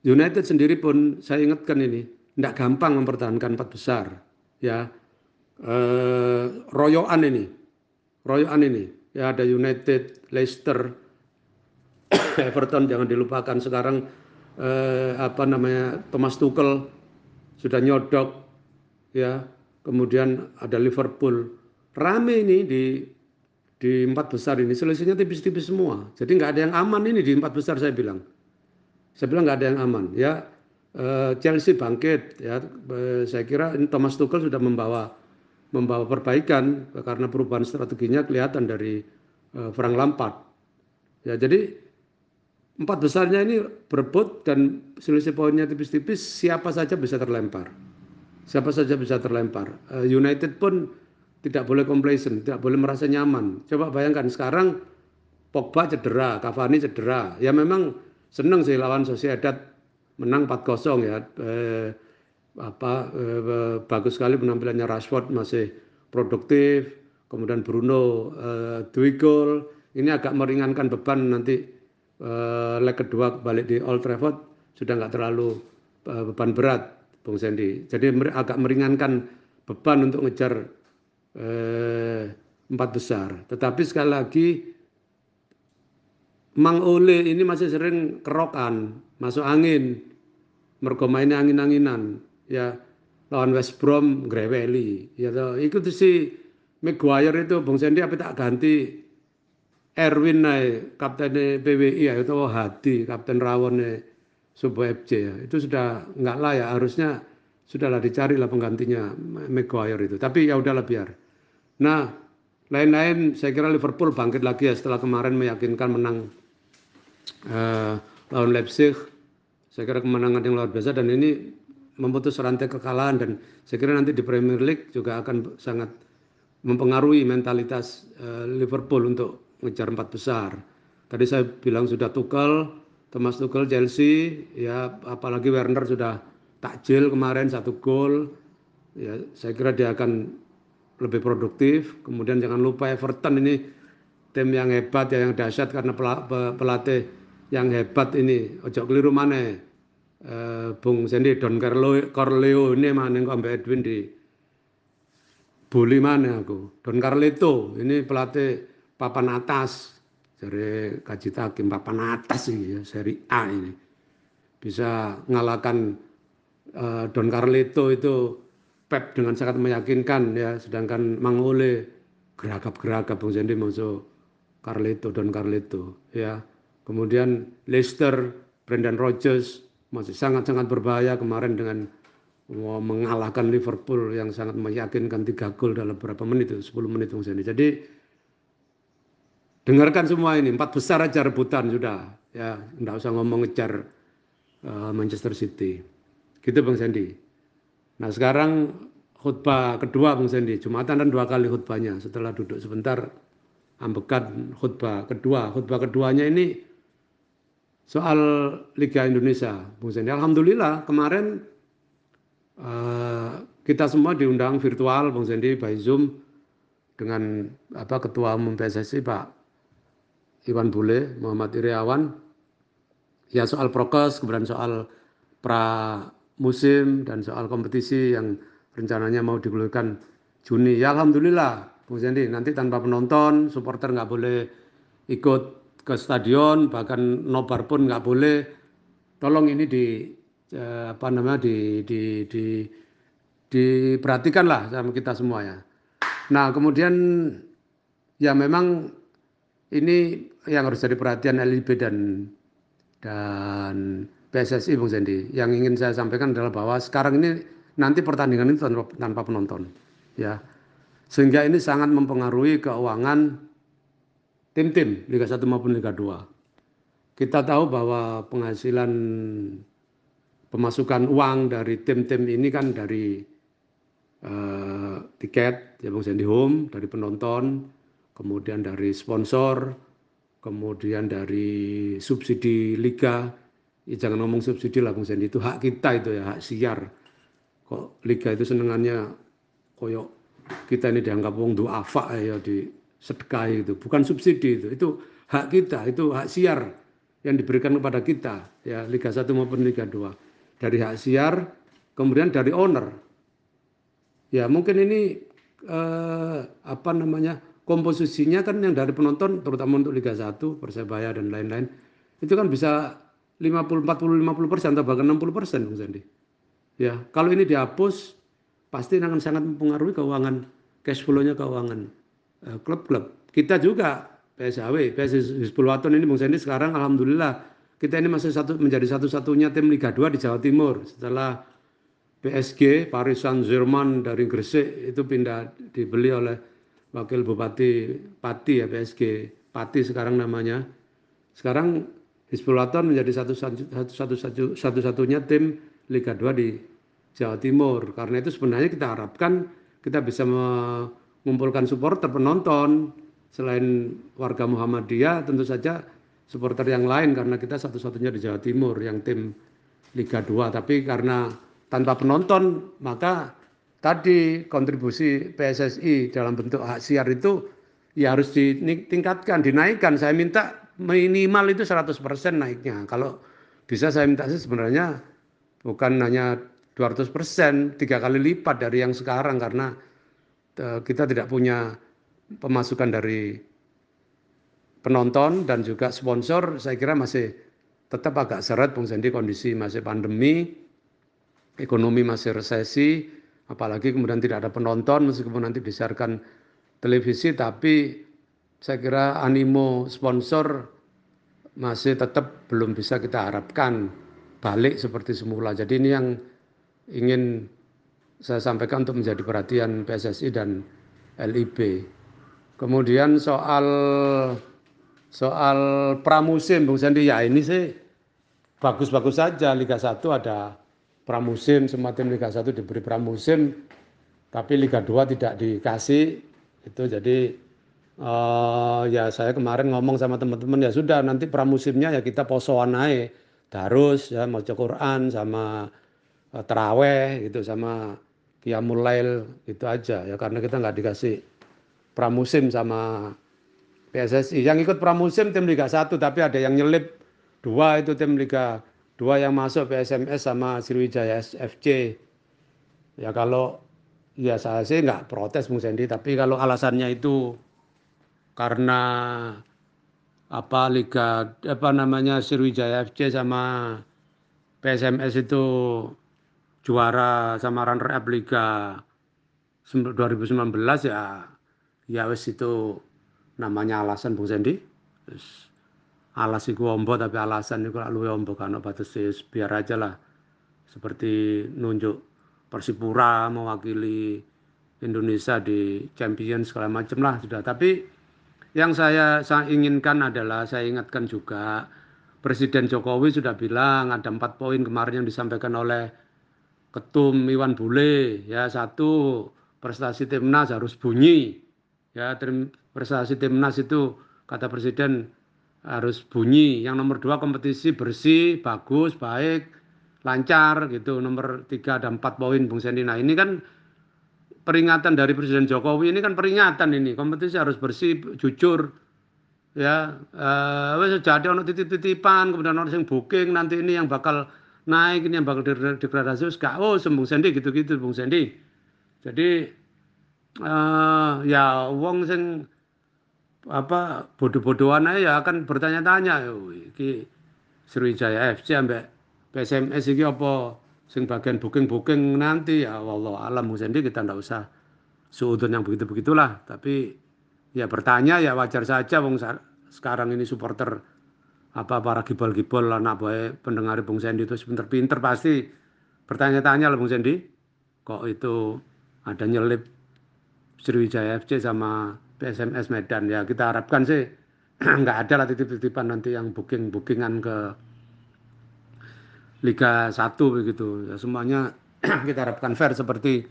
[0.04, 2.04] United sendiri pun saya ingatkan ini,
[2.36, 4.04] tidak gampang mempertahankan empat besar
[4.60, 4.92] ya.
[5.64, 7.46] Eh, royoan ini
[8.26, 10.90] royoan ini ya ada United Leicester
[12.48, 13.56] Everton jangan dilupakan.
[13.62, 14.04] Sekarang
[14.58, 16.90] eh, apa namanya Thomas Tuchel
[17.60, 18.28] sudah nyodok
[19.14, 19.46] ya.
[19.84, 21.60] Kemudian ada Liverpool.
[21.94, 23.04] Rame ini di
[23.76, 26.08] di empat besar ini selisihnya tipis-tipis semua.
[26.16, 28.24] Jadi nggak ada yang aman ini di empat besar saya bilang
[29.14, 30.44] saya bilang nggak ada yang aman ya
[30.94, 35.10] Eh, Chelsea bangkit ya eh, saya kira ini Thomas Tuchel sudah membawa
[35.74, 39.02] membawa perbaikan karena perubahan strateginya kelihatan dari
[39.58, 40.38] uh, Frank Lampard.
[41.26, 41.74] Ya jadi
[42.78, 43.58] empat besarnya ini
[43.90, 47.74] berebut dan selisih poinnya tipis-tipis siapa saja bisa terlempar.
[48.46, 49.74] Siapa saja bisa terlempar.
[50.06, 50.94] United pun
[51.42, 53.66] tidak boleh complacent, tidak boleh merasa nyaman.
[53.66, 54.78] Coba bayangkan sekarang
[55.50, 57.34] Pogba cedera, Cavani cedera.
[57.42, 57.98] Ya memang
[58.34, 59.54] senang sih lawan Sociedad
[60.18, 61.22] menang 4-0 ya.
[61.38, 61.88] Eh,
[62.58, 65.70] apa eh, bagus sekali penampilannya Rashford masih
[66.10, 66.90] produktif.
[67.30, 69.62] Kemudian Bruno eh, dua.
[69.94, 71.62] Ini agak meringankan beban nanti
[72.18, 74.36] eh, leg kedua balik di Old Trafford
[74.74, 75.54] sudah nggak terlalu
[76.10, 76.82] eh, beban berat,
[77.22, 77.86] Bung Sandy.
[77.86, 79.30] Jadi agak meringankan
[79.62, 80.66] beban untuk ngejar
[81.38, 82.24] eh,
[82.70, 83.30] empat besar.
[83.46, 84.73] Tetapi sekali lagi
[86.54, 89.98] Mang Ole ini masih sering kerokan, masuk angin.
[90.78, 92.22] Mergo mainnya angin-anginan.
[92.46, 92.78] Ya
[93.34, 95.10] lawan West Brom greweli.
[95.18, 96.30] Ya toh, itu si
[96.84, 99.02] Maguire itu Bung Sandy apa tak ganti
[99.94, 103.80] Erwin naik kapten PWI ya itu Hadi kapten rawon
[104.54, 105.34] Subo FC ya.
[105.42, 107.18] Itu sudah nggak layak harusnya
[107.66, 109.10] sudahlah dicari lah penggantinya
[109.50, 110.20] Maguire itu.
[110.20, 111.08] Tapi ya udahlah biar.
[111.82, 112.06] Nah,
[112.70, 116.30] lain-lain saya kira Liverpool bangkit lagi ya setelah kemarin meyakinkan menang
[117.50, 118.00] uh,
[118.32, 118.96] lawan Leipzig.
[119.70, 121.50] Saya kira kemenangan yang luar biasa dan ini
[121.98, 123.30] memutus rantai kekalahan dan
[123.66, 125.90] saya kira nanti di Premier League juga akan sangat
[126.64, 130.50] mempengaruhi mentalitas uh, Liverpool untuk ngejar empat besar.
[131.10, 132.70] Tadi saya bilang sudah Tuchel,
[133.12, 136.18] Thomas Tuchel Chelsea, ya apalagi Werner sudah
[136.64, 138.32] takjil kemarin satu gol.
[138.94, 140.32] Ya, saya kira dia akan
[141.02, 141.98] lebih produktif.
[142.02, 143.60] Kemudian jangan lupa Everton ini
[144.34, 145.94] tim yang hebat ya yang dahsyat karena
[146.58, 147.06] pelatih
[147.54, 148.58] yang hebat ini.
[148.66, 149.54] Ojo keliru mana
[150.26, 153.98] uh, Bung Sandy Don Carlo Corleone mana kok Mbak Edwin di
[155.70, 156.82] bully mana aku.
[156.82, 158.50] Don Carleto ini pelatih
[158.98, 159.94] papan atas.
[160.34, 163.70] Dari kaji takim papan atas ini ya seri A ini.
[164.58, 165.94] Bisa ngalahkan
[166.74, 168.42] uh, Don Carleto itu
[168.84, 171.88] Pep dengan sangat meyakinkan ya sedangkan Mang Ole
[172.36, 174.13] geragap-geragap Bung Sandy masuk
[174.64, 176.40] Carleto Don Carleto ya
[176.84, 178.36] Kemudian Leicester,
[178.68, 181.88] Brendan Rodgers masih sangat-sangat berbahaya kemarin dengan
[182.84, 187.40] mengalahkan Liverpool yang sangat meyakinkan tiga gol dalam beberapa menit itu 10 menit Bung Sandy.
[187.40, 187.68] Jadi
[189.64, 192.04] dengarkan semua ini empat besar aja rebutan sudah
[192.36, 193.88] ya enggak usah ngomong ngejar
[194.68, 195.80] uh, Manchester City.
[196.44, 197.16] Gitu Bang Sandy.
[197.96, 198.76] Nah sekarang
[199.16, 201.96] khutbah kedua Bung Sandy, Jumatan dan dua kali khutbahnya.
[201.96, 203.08] Setelah duduk sebentar,
[203.84, 205.52] ambekan khutbah kedua.
[205.52, 206.56] Khutbah keduanya ini
[207.84, 208.18] soal
[208.80, 210.08] Liga Indonesia, Bung Sandy.
[210.08, 211.44] Alhamdulillah kemarin
[212.56, 216.24] uh, kita semua diundang virtual, Bung Sandy, by Zoom
[216.96, 219.24] dengan apa Ketua Umum PSSI Pak
[220.48, 222.12] Iwan Bule, Muhammad Iriawan.
[223.32, 224.86] Ya soal prokes, kemudian soal
[225.44, 226.06] pra
[226.38, 228.38] musim dan soal kompetisi yang
[228.78, 229.98] rencananya mau digulirkan
[230.44, 230.76] Juni.
[230.76, 234.38] Ya Alhamdulillah, Bung Sandy, nanti tanpa penonton, supporter nggak boleh
[235.12, 235.42] ikut
[235.84, 238.38] ke stadion, bahkan nobar pun nggak boleh.
[239.20, 240.08] Tolong ini di
[240.56, 242.64] eh, apa namanya di, di, di
[243.52, 245.56] diperhatikan lah sama kita semua ya.
[246.32, 246.94] Nah kemudian
[248.16, 248.88] ya memang
[249.70, 252.26] ini yang harus jadi perhatian LIB dan
[253.04, 255.30] dan PSSI Bung Sandy.
[255.36, 257.44] Yang ingin saya sampaikan adalah bahwa sekarang ini
[257.76, 259.66] nanti pertandingan itu tanpa, tanpa penonton
[260.14, 260.38] ya
[261.08, 263.38] sehingga ini sangat mempengaruhi keuangan
[264.54, 268.92] tim-tim Liga 1 maupun Liga 2 kita tahu bahwa penghasilan
[270.50, 273.22] pemasukan uang dari tim-tim ini kan dari
[274.26, 277.70] uh, tiket ya Bung Sandy Home dari penonton
[278.14, 279.74] kemudian dari sponsor
[280.44, 283.32] kemudian dari subsidi liga.
[283.84, 286.78] Ya jangan ngomong subsidi lah Bung Sandy itu hak kita itu ya hak siar.
[287.64, 289.08] Kok liga itu senengannya
[289.80, 290.08] koyok
[290.68, 292.68] kita ini dianggap wong duafa ya di
[293.00, 293.72] sedekah itu.
[293.76, 294.66] Bukan subsidi itu.
[294.72, 294.88] Itu
[295.28, 296.60] hak kita itu hak siar
[297.24, 298.34] yang diberikan kepada kita
[298.68, 301.34] ya Liga 1 maupun Liga 2 dari hak siar
[301.96, 302.92] kemudian dari owner.
[304.28, 305.18] Ya mungkin ini
[305.64, 311.66] eh, apa namanya komposisinya kan yang dari penonton terutama untuk Liga 1 Persebaya dan lain-lain
[312.20, 313.00] itu kan bisa
[313.40, 316.00] 50 40 50 persen atau bahkan 60 persen Bung Sandi.
[316.74, 318.18] Ya, kalau ini dihapus
[318.74, 320.42] pasti akan sangat mempengaruhi keuangan
[320.82, 321.86] cash flow-nya keuangan
[322.50, 323.30] eh, klub-klub.
[323.30, 327.38] Kita juga PSAW, PSIS Hizbul Waton ini Bung Sandy sekarang alhamdulillah
[327.78, 331.38] kita ini masih satu menjadi satu-satunya tim Liga 2 di Jawa Timur setelah
[332.26, 336.34] PSG Paris Saint-Germain dari Gresik itu pindah dibeli oleh
[336.90, 340.66] Wakil Bupati Pati ya PSG Pati sekarang namanya.
[341.34, 341.86] Sekarang
[342.32, 344.18] Hizbul menjadi satu-satunya satu,
[344.82, 346.73] satu, tim Liga 2 di
[347.14, 347.94] Jawa Timur.
[347.94, 349.48] Karena itu sebenarnya kita harapkan
[349.80, 352.90] kita bisa mengumpulkan supporter penonton
[353.34, 355.82] selain warga Muhammadiyah tentu saja
[356.30, 359.34] supporter yang lain karena kita satu-satunya di Jawa Timur yang tim
[359.94, 361.30] Liga 2 tapi karena
[361.68, 363.34] tanpa penonton maka
[363.84, 367.44] tadi kontribusi PSSI dalam bentuk hak siar itu
[367.98, 370.00] ya harus ditingkatkan, dinaikkan.
[370.00, 372.00] Saya minta minimal itu 100%
[372.40, 372.88] naiknya.
[372.88, 373.20] Kalau
[373.68, 375.04] bisa saya minta sih sebenarnya
[375.62, 376.40] bukan hanya
[376.74, 379.70] 200 persen, tiga kali lipat dari yang sekarang karena
[380.58, 381.70] uh, kita tidak punya
[382.42, 383.38] pemasukan dari
[384.82, 386.58] penonton dan juga sponsor.
[386.58, 387.30] Saya kira masih
[387.86, 390.50] tetap agak seret, Bung Sandy, kondisi masih pandemi,
[391.54, 393.06] ekonomi masih resesi,
[393.46, 396.18] apalagi kemudian tidak ada penonton meskipun nanti disiarkan
[396.82, 398.02] televisi, tapi
[398.58, 400.74] saya kira animo sponsor
[401.54, 403.86] masih tetap belum bisa kita harapkan
[404.42, 405.54] balik seperti semula.
[405.54, 406.06] Jadi ini yang
[406.92, 407.48] ingin
[408.20, 410.64] saya sampaikan untuk menjadi perhatian PSSI dan
[411.20, 411.84] LIB.
[412.56, 413.66] Kemudian soal
[415.10, 415.58] soal
[416.02, 417.70] pramusim Bung Sandi ya ini sih
[418.62, 419.52] bagus-bagus saja.
[419.52, 420.56] Liga 1 ada
[421.04, 423.52] pramusim semua tim Liga 1 diberi pramusim
[424.32, 426.22] tapi Liga 2 tidak dikasih.
[426.64, 427.36] Itu jadi
[428.00, 433.12] uh, ya saya kemarin ngomong sama teman-teman ya sudah nanti pramusimnya ya kita posoan aja
[433.52, 435.68] darus ya mau Quran sama
[436.42, 437.94] teraweh gitu sama
[438.42, 441.22] qiyamul lail itu aja ya karena kita nggak dikasih
[441.94, 443.14] pramusim sama
[443.94, 444.42] PSSI.
[444.42, 446.98] Yang ikut pramusim tim Liga 1 tapi ada yang nyelip
[447.46, 448.58] dua itu tim Liga
[448.98, 451.94] 2 yang masuk PSMS sama Sriwijaya FC.
[452.98, 453.62] Ya kalau
[454.18, 457.38] ya saya sih nggak protes Bung Sandy tapi kalau alasannya itu
[458.34, 458.82] karena
[460.30, 463.78] apa liga apa namanya Sriwijaya FC sama
[464.62, 465.44] PSMS itu
[466.64, 468.80] juara sama runner up liga
[469.68, 470.50] 2019
[470.88, 471.28] ya
[471.86, 472.80] ya wis itu
[473.36, 474.56] namanya alasan Bung Sendi
[475.06, 475.52] wis
[476.16, 478.96] alas iku ombo tapi alasan iku luwe ombo kan batas
[479.28, 479.94] biar aja lah
[480.66, 482.14] seperti nunjuk
[482.54, 484.22] Persipura mewakili
[484.86, 487.42] Indonesia di Champions segala macam lah sudah.
[487.42, 487.82] Tapi
[488.54, 491.66] yang saya, saya inginkan adalah saya ingatkan juga
[492.22, 495.90] Presiden Jokowi sudah bilang ada empat poin kemarin yang disampaikan oleh
[496.74, 499.22] Ketum Iwan Bule ya satu
[499.62, 501.38] prestasi timnas harus bunyi.
[501.94, 502.18] Ya
[502.74, 503.94] prestasi timnas itu
[504.26, 505.06] kata Presiden
[505.62, 506.66] harus bunyi.
[506.66, 509.54] Yang nomor dua kompetisi bersih bagus baik
[510.02, 510.98] lancar gitu.
[510.98, 512.82] Nomor tiga ada empat poin Bung Sendi.
[512.82, 513.38] Nah ini kan
[514.42, 516.98] peringatan dari Presiden Jokowi ini kan peringatan ini.
[516.98, 518.66] Kompetisi harus bersih jujur
[519.54, 519.94] ya.
[520.10, 524.26] Eh jadi ono titip-titipan kemudian orang yang booking nanti ini yang bakal
[524.64, 525.44] naik ini yang bakal
[525.76, 528.32] degradasi gak oh Bung Sendi gitu-gitu Bung Sendi.
[529.04, 529.28] Jadi
[530.34, 532.48] eh ya wong sing
[533.44, 536.24] apa bodoh-bodohan aja ya akan bertanya-tanya
[536.72, 537.04] iki
[537.68, 538.88] Sriwijaya FC ambek
[539.36, 540.56] PSMS iki apa?
[540.88, 544.48] Sing bagian booking-booking nanti ya Allah alam Sendi kita ndak usah
[545.12, 546.44] suudun yang begitu-begitulah.
[546.48, 546.92] Tapi
[547.52, 549.20] ya bertanya ya wajar saja Bung
[549.68, 550.93] sekarang ini supporter
[551.54, 555.46] apa para gibol-gibol anak boy pendengar Bung Sendi itu pinter-pinter pasti
[556.10, 557.22] bertanya-tanya lah Bung Sendi
[557.86, 558.58] kok itu
[559.06, 559.62] ada nyelip
[560.58, 564.02] Sriwijaya FC sama PSMS Medan ya kita harapkan sih
[564.82, 567.36] nggak ada lah titip-titipan nanti yang booking-bookingan ke
[569.44, 570.88] Liga 1 begitu.
[570.88, 571.52] Ya semuanya
[572.08, 573.28] kita harapkan fair seperti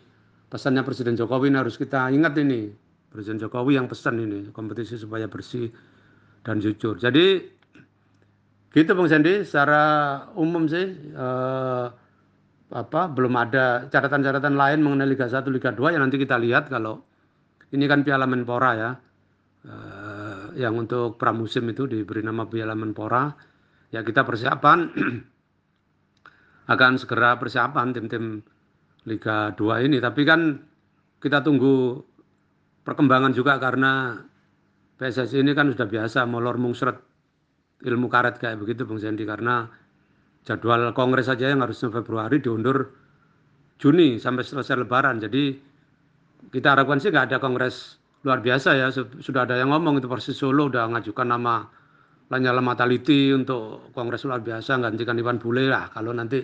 [0.47, 2.69] pesannya Presiden Jokowi ini harus kita ingat ini.
[3.09, 5.73] Presiden Jokowi yang pesan ini kompetisi supaya bersih
[6.45, 7.01] dan jujur.
[7.01, 7.41] Jadi
[8.73, 9.83] gitu Bang Sandi secara
[10.33, 11.87] umum sih eh,
[12.73, 17.05] apa belum ada catatan-catatan lain mengenai Liga 1, Liga 2 yang nanti kita lihat kalau
[17.73, 18.91] ini kan Piala Menpora ya.
[19.63, 23.29] Eh, yang untuk pramusim itu diberi nama Piala Menpora.
[23.93, 24.89] Ya kita persiapan
[26.73, 28.41] akan segera persiapan tim-tim
[29.05, 29.97] Liga 2 ini.
[30.01, 30.57] Tapi kan
[31.21, 32.01] kita tunggu
[32.85, 34.17] perkembangan juga karena
[34.97, 37.12] PSSI ini kan sudah biasa molor mungsret
[37.83, 39.67] ilmu karet kayak begitu Bung Sendi karena
[40.47, 42.91] jadwal kongres saja yang harusnya Februari diundur
[43.79, 45.19] Juni sampai selesai lebaran.
[45.19, 45.59] Jadi
[46.51, 48.87] kita harapkan sih nggak ada kongres luar biasa ya.
[48.95, 51.67] Sudah ada yang ngomong itu Persis Solo udah ngajukan nama
[52.31, 56.39] Lanyala Mataliti untuk kongres luar biasa gantikan Iwan Bule lah kalau nanti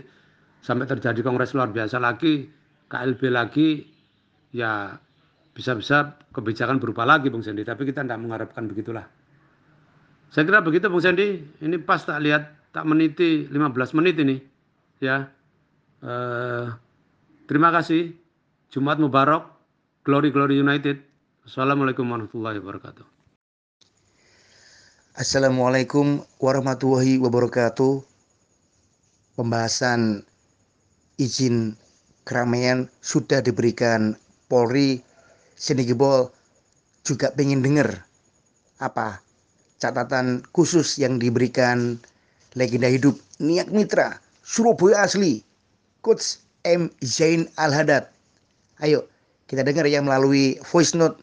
[0.60, 2.46] sampai terjadi kongres luar biasa lagi
[2.92, 3.88] KLB lagi
[4.52, 4.92] ya
[5.56, 9.08] bisa-bisa kebijakan berubah lagi Bung Sendi tapi kita tidak mengharapkan begitulah
[10.30, 11.42] saya kira begitu Bung Sendi.
[11.58, 14.38] Ini pas tak lihat tak meniti 15 menit ini.
[15.02, 15.26] Ya.
[16.06, 16.66] Eh,
[17.50, 18.14] terima kasih.
[18.70, 19.50] Jumat Mubarak.
[20.06, 21.02] Glory Glory United.
[21.50, 23.06] Assalamualaikum warahmatullahi wabarakatuh.
[25.18, 28.06] Assalamualaikum warahmatullahi wabarakatuh.
[29.34, 30.24] Pembahasan
[31.18, 31.74] izin
[32.30, 34.14] keramaian sudah diberikan
[34.46, 35.02] Polri.
[35.58, 36.30] Senegibol
[37.04, 38.06] juga pengen dengar
[38.80, 39.20] apa
[39.80, 41.98] catatan khusus yang diberikan
[42.54, 45.42] legenda hidup Niat Mitra Surabaya asli
[46.04, 48.12] Coach M Zain Al Hadad.
[48.84, 49.08] Ayo
[49.50, 51.18] kita dengar ya melalui voice note.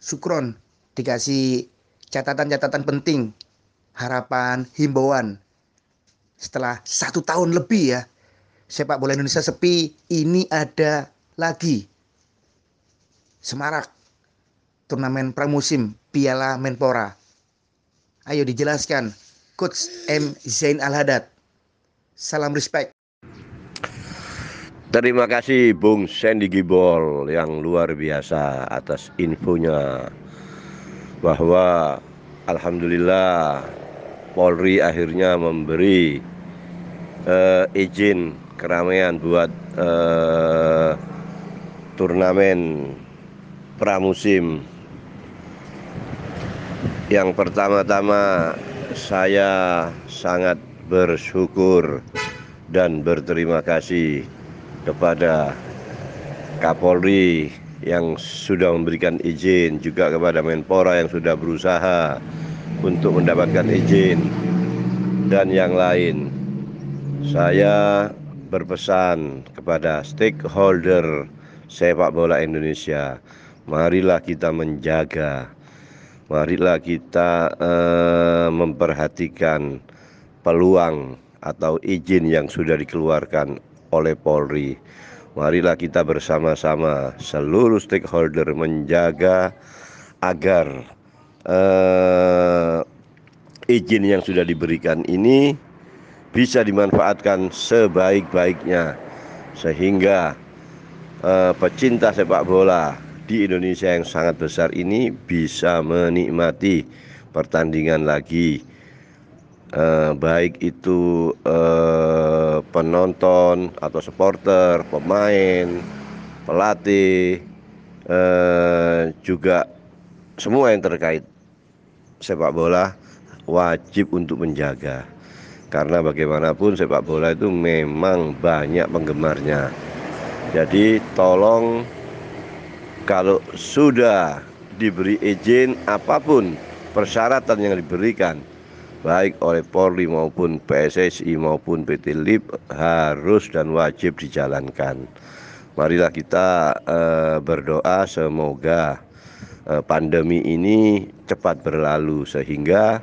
[0.00, 0.56] Sukron
[0.96, 1.68] dikasih
[2.08, 3.20] catatan-catatan penting,
[3.92, 5.36] harapan, himbauan.
[6.40, 8.00] Setelah satu tahun lebih ya,
[8.64, 11.84] sepak bola Indonesia sepi, ini ada lagi.
[13.44, 13.92] Semarak,
[14.88, 17.19] turnamen pramusim Piala Menpora.
[18.30, 19.10] Ayo dijelaskan,
[19.58, 20.38] Coach M.
[20.46, 21.26] Zain Al-Hadad.
[22.14, 22.94] Salam respect.
[24.94, 30.06] Terima kasih Bung Sandy Gibol yang luar biasa atas infonya
[31.18, 31.98] bahwa
[32.46, 33.66] alhamdulillah
[34.38, 36.22] Polri akhirnya memberi
[37.26, 40.94] uh, izin keramaian buat uh,
[41.98, 42.94] turnamen
[43.82, 44.62] pramusim.
[47.10, 48.54] Yang pertama-tama
[48.94, 52.06] saya sangat bersyukur
[52.70, 54.22] dan berterima kasih
[54.86, 55.50] kepada
[56.62, 57.50] Kapolri
[57.82, 62.22] yang sudah memberikan izin juga kepada Menpora yang sudah berusaha
[62.86, 64.30] untuk mendapatkan izin
[65.26, 66.30] dan yang lain.
[67.26, 68.06] Saya
[68.54, 71.26] berpesan kepada stakeholder
[71.66, 73.18] sepak bola Indonesia,
[73.66, 75.50] marilah kita menjaga,
[76.30, 79.82] marilah kita uh, memperhatikan
[80.46, 83.58] peluang atau izin yang sudah dikeluarkan
[83.90, 84.78] oleh Polri.
[85.34, 89.50] Marilah kita bersama-sama seluruh stakeholder menjaga
[90.22, 90.86] agar
[91.50, 92.86] uh,
[93.66, 95.58] izin yang sudah diberikan ini
[96.30, 98.94] bisa dimanfaatkan sebaik-baiknya.
[99.50, 100.38] Sehingga
[101.26, 106.82] eh, pecinta sepak bola di Indonesia yang sangat besar ini bisa menikmati
[107.30, 108.58] pertandingan lagi.
[109.70, 115.78] Eh, baik itu eh, penonton atau supporter, pemain,
[116.42, 117.38] pelatih,
[118.10, 119.62] eh, juga
[120.34, 121.22] semua yang terkait
[122.18, 122.98] sepak bola
[123.46, 125.06] wajib untuk menjaga.
[125.70, 129.70] Karena bagaimanapun sepak bola itu memang banyak penggemarnya.
[130.50, 131.86] Jadi tolong
[133.08, 134.42] kalau sudah
[134.80, 136.56] diberi izin apa pun
[136.96, 138.40] persyaratan yang diberikan
[139.00, 145.08] baik oleh Polri maupun PSSI maupun PT LIP harus dan wajib dijalankan.
[145.78, 149.00] Marilah kita eh, berdoa semoga
[149.64, 153.00] eh, pandemi ini cepat berlalu sehingga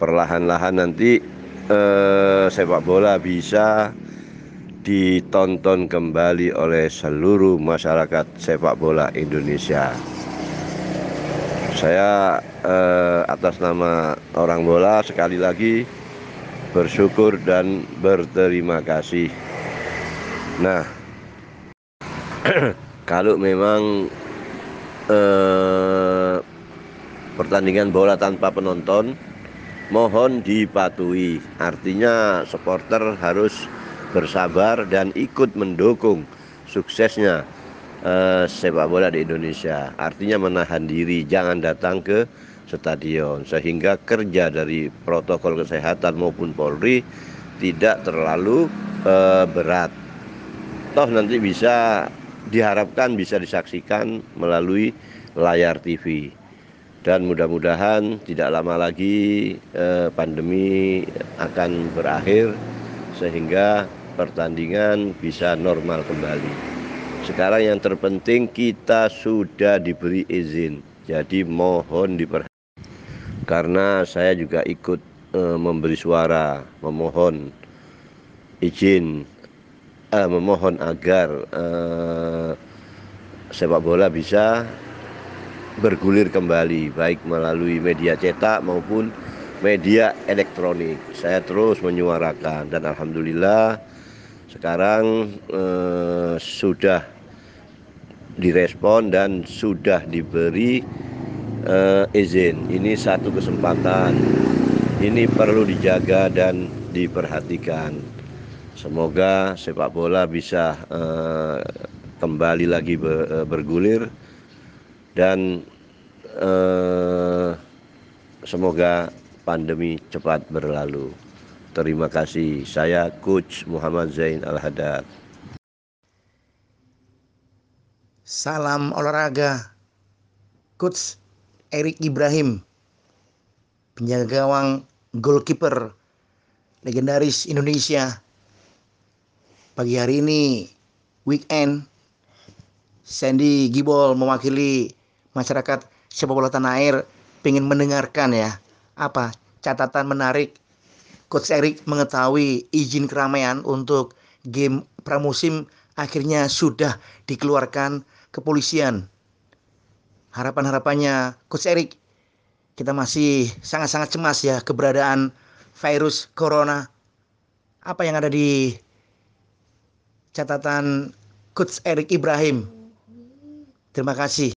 [0.00, 1.20] perlahan-lahan nanti
[1.68, 3.92] eh, sepak bola bisa
[4.84, 9.96] ditonton kembali oleh seluruh masyarakat sepak bola Indonesia.
[11.72, 15.88] Saya eh, atas nama orang bola sekali lagi
[16.76, 19.32] bersyukur dan berterima kasih.
[20.60, 20.84] Nah,
[23.10, 24.12] kalau memang
[25.08, 26.36] eh,
[27.40, 29.16] pertandingan bola tanpa penonton,
[29.88, 31.40] mohon dipatuhi.
[31.56, 33.64] Artinya supporter harus
[34.14, 36.22] bersabar dan ikut mendukung
[36.70, 37.42] suksesnya
[38.06, 39.90] eh, sepak bola di Indonesia.
[39.98, 42.22] Artinya menahan diri, jangan datang ke
[42.70, 47.02] stadion sehingga kerja dari protokol kesehatan maupun Polri
[47.58, 48.70] tidak terlalu
[49.02, 49.90] eh, berat.
[50.94, 52.06] Toh nanti bisa
[52.54, 54.94] diharapkan bisa disaksikan melalui
[55.34, 56.30] layar TV.
[57.04, 61.04] Dan mudah-mudahan tidak lama lagi eh, pandemi
[61.36, 62.56] akan berakhir
[63.20, 63.84] sehingga
[64.14, 66.74] pertandingan bisa normal kembali.
[67.24, 70.84] Sekarang yang terpenting kita sudah diberi izin.
[71.08, 72.52] Jadi mohon diperhatikan.
[73.44, 75.00] Karena saya juga ikut
[75.36, 77.52] e, memberi suara, memohon
[78.64, 79.24] izin,
[80.08, 81.64] e, memohon agar e,
[83.52, 84.64] sepak bola bisa
[85.80, 89.08] bergulir kembali, baik melalui media cetak maupun
[89.64, 91.00] media elektronik.
[91.16, 93.93] Saya terus menyuarakan dan alhamdulillah
[94.54, 97.02] sekarang eh, sudah
[98.38, 100.78] direspon dan sudah diberi
[101.66, 102.70] eh, izin.
[102.70, 104.14] Ini satu kesempatan.
[105.02, 107.98] Ini perlu dijaga dan diperhatikan.
[108.78, 111.60] Semoga sepak bola bisa eh,
[112.22, 112.94] kembali lagi
[113.44, 114.06] bergulir
[115.18, 115.66] dan
[116.38, 117.50] eh,
[118.46, 119.10] semoga
[119.42, 121.23] pandemi cepat berlalu.
[121.74, 122.62] Terima kasih.
[122.62, 125.02] Saya Coach Muhammad Zain Al-Haddad.
[128.22, 129.74] Salam olahraga.
[130.78, 131.18] Coach
[131.74, 132.62] Erik Ibrahim.
[133.98, 134.86] Penjaga gawang
[135.18, 135.90] goalkeeper
[136.86, 138.22] legendaris Indonesia.
[139.74, 140.70] Pagi hari ini
[141.26, 141.90] weekend
[143.02, 144.94] Sandy Gibol mewakili
[145.34, 147.02] masyarakat sepak bola tanah air
[147.42, 148.62] pengen mendengarkan ya
[148.94, 150.54] apa catatan menarik
[151.34, 154.14] Coach Erik mengetahui izin keramaian untuk
[154.46, 155.66] game pramusim
[155.98, 156.94] akhirnya sudah
[157.26, 159.10] dikeluarkan kepolisian.
[160.30, 161.98] Harapan-harapannya Coach Erik
[162.78, 165.34] kita masih sangat-sangat cemas ya keberadaan
[165.74, 166.86] virus corona.
[167.82, 168.78] Apa yang ada di
[170.38, 171.10] catatan
[171.50, 172.62] Coach Erik Ibrahim?
[173.90, 174.54] Terima kasih.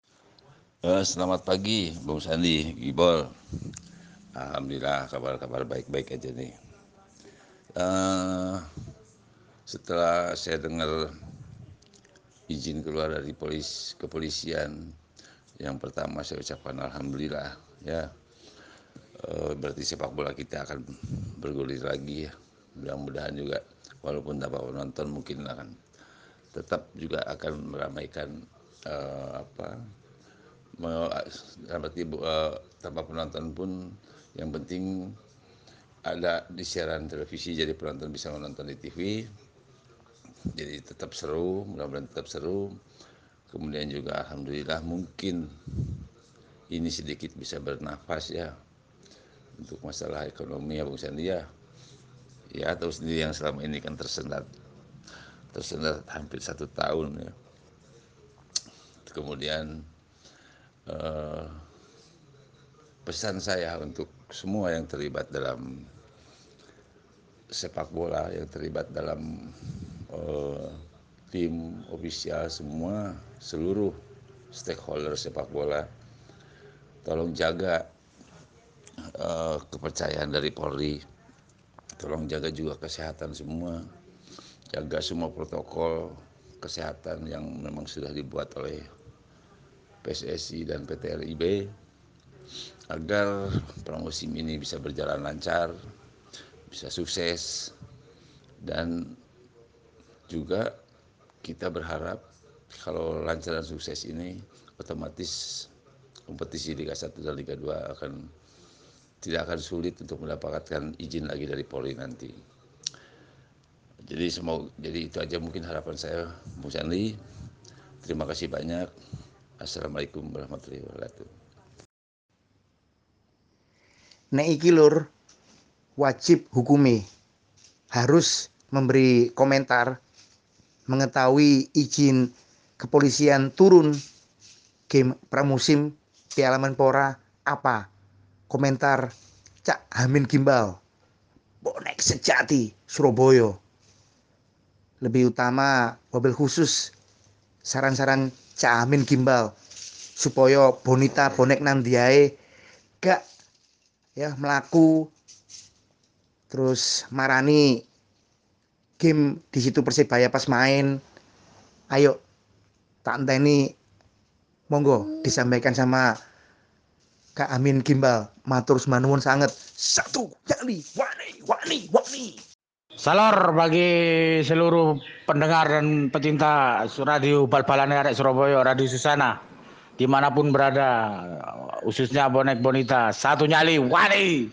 [0.83, 3.31] Eh, selamat pagi, Bung Sandi, Gibol.
[4.35, 6.64] Alhamdulillah kabar-kabar baik-baik aja nih
[7.75, 8.55] uh,
[9.67, 11.11] setelah saya dengar
[12.45, 14.93] izin keluar dari polis kepolisian
[15.57, 18.11] yang pertama saya ucapkan alhamdulillah ya.
[19.25, 20.83] Uh, berarti sepak bola kita akan
[21.39, 22.33] bergulir lagi ya.
[22.75, 23.63] Mudah-mudahan juga
[24.03, 25.69] walaupun tanpa penonton mungkin akan
[26.51, 28.43] tetap juga akan meramaikan
[28.87, 29.79] uh, apa
[30.75, 33.71] berarti uh, tanpa penonton pun.
[34.35, 34.83] Yang penting
[36.05, 39.25] ada di siaran televisi jadi penonton bisa menonton di TV
[40.53, 42.69] jadi tetap seru mudah-mudahan tetap seru.
[43.49, 45.49] Kemudian juga alhamdulillah mungkin
[46.69, 48.53] ini sedikit bisa bernafas ya
[49.57, 51.47] untuk masalah ekonomi ya Bung Sandi ya.
[52.53, 54.45] Ya tahu sendiri yang selama ini kan tersendat
[55.55, 57.31] tersendat hampir satu tahun ya.
[59.15, 59.81] Kemudian
[60.91, 61.47] eh,
[63.07, 65.87] pesan saya untuk semua yang terlibat dalam
[67.49, 69.51] sepak bola yang terlibat dalam
[70.13, 70.69] uh,
[71.29, 73.93] tim ofisial semua seluruh
[74.49, 75.85] stakeholder sepak bola
[77.05, 77.85] tolong jaga
[79.19, 80.97] uh, kepercayaan dari Polri.
[81.95, 83.85] Tolong jaga juga kesehatan semua.
[84.73, 86.11] Jaga semua protokol
[86.59, 88.81] kesehatan yang memang sudah dibuat oleh
[90.01, 91.69] PSSI dan PT LIB
[92.89, 93.49] agar
[93.85, 95.73] pramusim ini bisa berjalan lancar
[96.75, 97.71] bisa sukses
[98.67, 99.15] dan
[100.27, 100.75] juga
[101.39, 102.19] kita berharap
[102.83, 104.43] kalau lancar dan sukses ini
[104.75, 105.63] otomatis
[106.27, 108.27] kompetisi Liga 1 dan Liga 2 akan
[109.23, 112.35] tidak akan sulit untuk mendapatkan izin lagi dari Polri nanti.
[114.03, 116.27] Jadi semoga jadi itu aja mungkin harapan saya
[116.59, 117.15] Bung Sanli.
[118.03, 118.91] Terima kasih banyak.
[119.63, 121.27] Assalamualaikum warahmatullahi wabarakatuh.
[124.35, 125.14] Nek iki lur
[125.95, 127.07] wajib hukumi
[127.91, 130.03] harus memberi komentar
[130.91, 132.29] mengetahui izin
[132.75, 133.95] kepolisian turun
[134.91, 135.95] game pramusim
[136.35, 137.15] Piala Menpora
[137.47, 137.87] apa?
[138.51, 139.15] Komentar
[139.63, 140.75] Cak Hamin Gimbal.
[141.63, 143.55] Bonek sejati Surabaya.
[144.99, 146.91] Lebih utama mobil khusus
[147.63, 148.29] saran-saran
[148.59, 149.55] Cak Hamin Gimbal
[150.15, 152.35] supaya bonita bonek nandiae
[153.03, 153.23] gak
[154.15, 155.11] ya melaku
[156.55, 157.83] terus marani
[158.95, 161.03] game di situ Persibaya pas main.
[161.91, 162.23] Ayo
[163.03, 163.75] tak ini
[164.71, 166.15] monggo disampaikan sama
[167.35, 168.31] Kak Amin Gimbal.
[168.47, 172.39] Matur manuwun sangat satu jali wani wani wani.
[172.95, 173.91] Salor bagi
[174.39, 174.95] seluruh
[175.27, 179.35] pendengar dan pecinta radio bal-balan arek Surabaya, Radio Susana,
[179.99, 181.19] di mana pun berada,
[181.83, 184.47] khususnya bonek bonita, satu nyali, wani.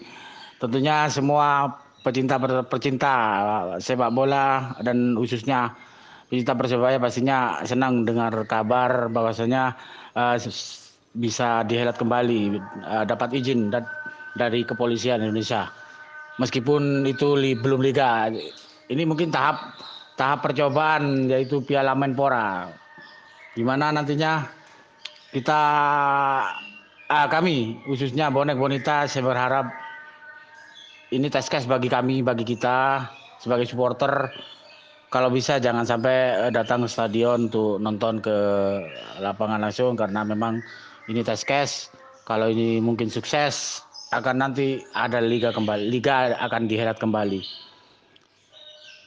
[0.58, 1.70] Tentunya semua
[2.02, 2.36] pecinta
[2.66, 3.14] pecinta
[3.78, 5.70] sepak bola dan khususnya
[6.26, 9.78] pecinta persebaya pastinya senang dengar kabar bahwasanya
[10.18, 10.36] uh,
[11.14, 13.70] bisa dihelat kembali uh, dapat izin
[14.34, 15.70] dari kepolisian Indonesia.
[16.40, 18.32] Meskipun itu li, belum liga
[18.88, 19.76] ini mungkin tahap
[20.16, 22.72] tahap percobaan yaitu Piala Menpora.
[23.52, 24.48] Di mana nantinya
[25.32, 25.60] kita
[27.12, 29.81] kami khususnya bonek bonita saya berharap
[31.12, 33.04] ini tes case bagi kami, bagi kita
[33.36, 34.32] sebagai supporter.
[35.12, 38.36] Kalau bisa jangan sampai eh, datang ke stadion untuk nonton ke
[39.20, 40.64] lapangan langsung karena memang
[41.12, 41.92] ini tes case.
[42.24, 43.84] Kalau ini mungkin sukses
[44.16, 47.44] akan nanti ada liga kembali, liga akan dihelat kembali.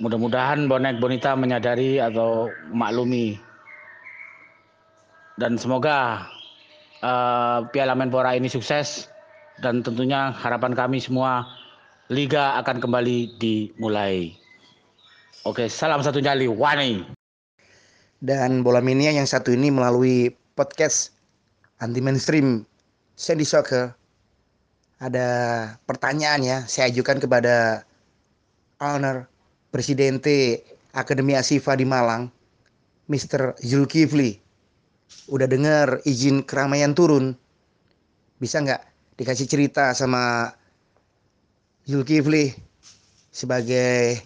[0.03, 3.39] Mudah-mudahan bonek bonita menyadari atau maklumi
[5.39, 6.27] dan semoga
[6.99, 9.07] uh, Piala Menpora ini sukses
[9.63, 11.47] dan tentunya harapan kami semua
[12.09, 14.37] liga akan kembali dimulai.
[15.45, 17.01] Oke, salam satu nyali, Wani.
[18.21, 21.13] Dan bola mania yang satu ini melalui podcast
[21.81, 22.65] anti mainstream
[23.17, 23.93] Sandy Soccer
[25.03, 25.27] ada
[25.83, 27.83] pertanyaan ya saya ajukan kepada
[28.79, 29.27] owner
[29.69, 30.63] Presidente
[30.95, 32.31] Akademi Asifa di Malang
[33.11, 33.59] Mr.
[33.59, 34.39] Zulkifli
[35.27, 37.35] udah dengar izin keramaian turun
[38.39, 38.81] bisa nggak
[39.19, 40.55] dikasih cerita sama
[41.85, 42.49] Zulkifli
[43.29, 44.17] sebagai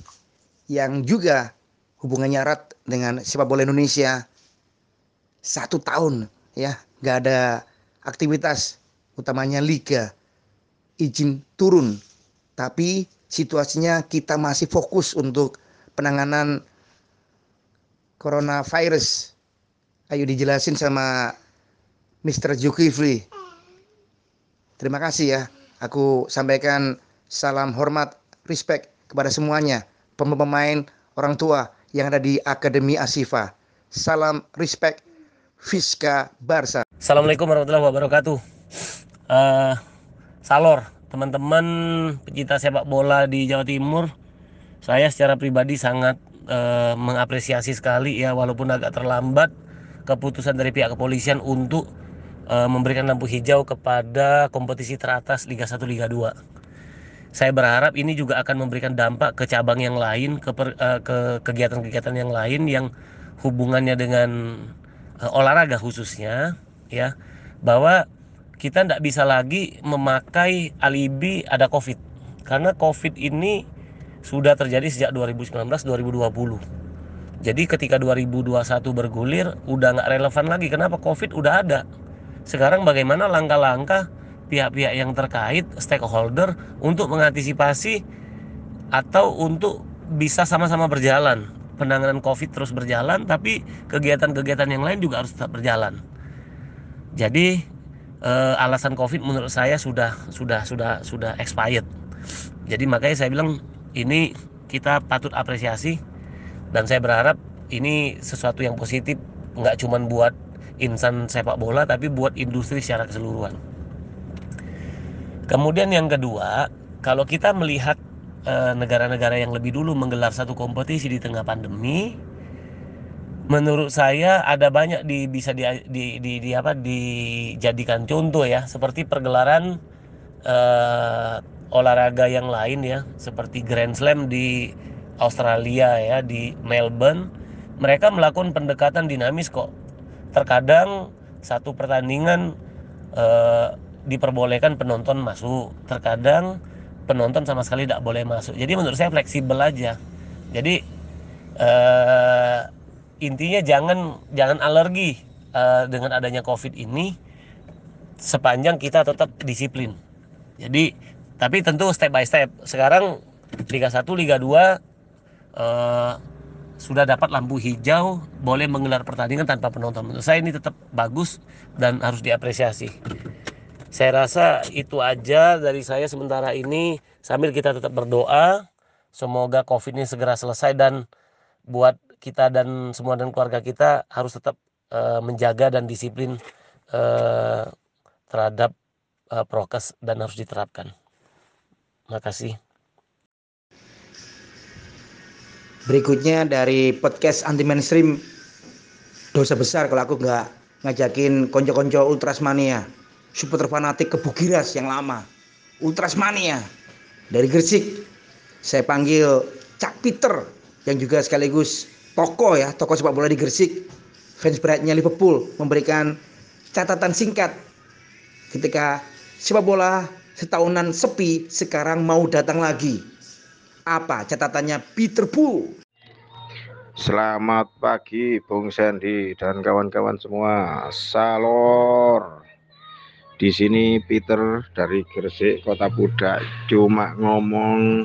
[0.72, 1.52] yang juga
[2.00, 4.24] hubungannya erat dengan sepak bola Indonesia.
[5.44, 7.68] Satu tahun ya nggak ada
[8.08, 8.80] aktivitas
[9.20, 10.16] utamanya liga.
[11.00, 12.00] Izin turun
[12.56, 15.60] tapi situasinya kita masih fokus untuk
[16.00, 16.64] penanganan
[18.24, 19.36] coronavirus.
[20.08, 21.36] Ayo dijelasin sama
[22.24, 22.56] Mr.
[22.56, 23.28] Zulkifli.
[24.80, 25.42] Terima kasih ya
[25.84, 27.00] aku sampaikan
[27.30, 28.18] salam hormat,
[28.50, 29.86] respect kepada semuanya,
[30.18, 33.54] pemain-pemain, orang tua yang ada di Akademi Asifa.
[33.94, 35.06] Salam respect,
[35.62, 36.82] Fiska Barsa.
[36.98, 38.38] Assalamualaikum warahmatullahi wabarakatuh.
[39.30, 39.78] Uh,
[40.42, 41.66] Salor, teman-teman
[42.26, 44.10] pecinta sepak bola di Jawa Timur,
[44.82, 46.18] saya secara pribadi sangat
[46.50, 49.54] uh, mengapresiasi sekali ya walaupun agak terlambat
[50.10, 51.86] keputusan dari pihak kepolisian untuk
[52.50, 56.59] uh, memberikan lampu hijau kepada kompetisi teratas Liga 1 Liga 2
[57.30, 60.50] saya berharap ini juga akan memberikan dampak ke cabang yang lain, ke
[61.06, 62.86] ke kegiatan-kegiatan yang lain yang
[63.46, 64.30] hubungannya dengan
[65.22, 66.58] uh, olahraga khususnya,
[66.90, 67.14] ya,
[67.62, 68.10] bahwa
[68.58, 71.98] kita tidak bisa lagi memakai alibi ada COVID,
[72.44, 73.64] karena COVID ini
[74.26, 76.80] sudah terjadi sejak 2019-2020.
[77.40, 78.60] Jadi ketika 2021
[78.92, 80.68] bergulir, udah nggak relevan lagi.
[80.68, 81.80] Kenapa COVID udah ada?
[82.44, 84.12] Sekarang bagaimana langkah-langkah
[84.50, 88.02] pihak-pihak yang terkait stakeholder untuk mengantisipasi
[88.90, 95.32] atau untuk bisa sama-sama berjalan penanganan COVID terus berjalan, tapi kegiatan-kegiatan yang lain juga harus
[95.32, 96.04] tetap berjalan.
[97.16, 97.64] Jadi
[98.20, 101.88] eh, alasan COVID menurut saya sudah sudah sudah sudah expired.
[102.68, 103.64] Jadi makanya saya bilang
[103.96, 104.36] ini
[104.68, 105.98] kita patut apresiasi
[106.76, 107.40] dan saya berharap
[107.74, 109.18] ini sesuatu yang positif
[109.58, 110.36] nggak cuma buat
[110.78, 113.56] insan sepak bola tapi buat industri secara keseluruhan.
[115.50, 116.70] Kemudian yang kedua,
[117.02, 117.98] kalau kita melihat
[118.46, 122.14] eh, negara-negara yang lebih dulu menggelar satu kompetisi di tengah pandemi,
[123.50, 129.10] menurut saya ada banyak di bisa di, di, di, di apa dijadikan contoh ya, seperti
[129.10, 129.82] pergelaran
[130.46, 131.42] eh,
[131.74, 134.70] olahraga yang lain ya, seperti Grand Slam di
[135.18, 137.34] Australia ya, di Melbourne,
[137.82, 139.74] mereka melakukan pendekatan dinamis kok.
[140.30, 141.10] Terkadang
[141.42, 142.54] satu pertandingan
[143.18, 146.62] eh, diperbolehkan penonton masuk, terkadang
[147.10, 148.54] penonton sama sekali tidak boleh masuk.
[148.54, 149.98] Jadi menurut saya fleksibel aja.
[150.54, 150.86] Jadi
[151.58, 152.60] eh,
[153.20, 155.18] intinya jangan jangan alergi
[155.52, 157.18] eh, dengan adanya COVID ini
[158.22, 159.98] sepanjang kita tetap disiplin.
[160.62, 160.94] Jadi
[161.42, 162.54] tapi tentu step by step.
[162.62, 163.26] Sekarang
[163.74, 164.46] Liga 1, Liga 2
[165.58, 166.14] eh,
[166.80, 170.08] sudah dapat lampu hijau boleh menggelar pertandingan tanpa penonton.
[170.08, 171.44] Menurut saya ini tetap bagus
[171.76, 172.88] dan harus diapresiasi.
[173.90, 178.70] Saya rasa itu aja dari saya sementara ini sambil kita tetap berdoa
[179.10, 181.10] semoga Covid ini segera selesai dan
[181.66, 184.62] buat kita dan semua dan keluarga kita harus tetap
[184.94, 186.38] uh, menjaga dan disiplin
[186.94, 187.66] uh,
[188.30, 188.78] terhadap
[189.34, 190.94] uh, prokes dan harus diterapkan.
[192.14, 192.62] Makasih.
[195.90, 198.22] Berikutnya dari podcast anti mainstream
[199.34, 200.46] dosa besar kalau aku nggak
[200.86, 202.99] ngajakin konco-konco ultrasmania
[203.34, 205.26] supporter fanatik kebugiras yang lama
[205.80, 206.62] ultrasmania
[207.30, 208.06] dari Gresik
[208.60, 209.46] saya panggil
[209.80, 210.44] Cak Peter
[210.90, 213.88] yang juga sekaligus tokoh ya tokoh sepak bola di Gresik
[214.40, 216.18] fans beratnya Liverpool memberikan
[216.76, 217.54] catatan singkat
[218.52, 219.04] ketika
[219.40, 223.04] sepak bola setahunan sepi sekarang mau datang lagi
[223.90, 225.82] apa catatannya Peter Bull?
[226.94, 230.86] Selamat pagi Bung Sandy dan kawan-kawan semua.
[230.92, 232.49] Salor.
[233.40, 238.04] Di sini Peter dari Gresik Kota Pudak cuma ngomong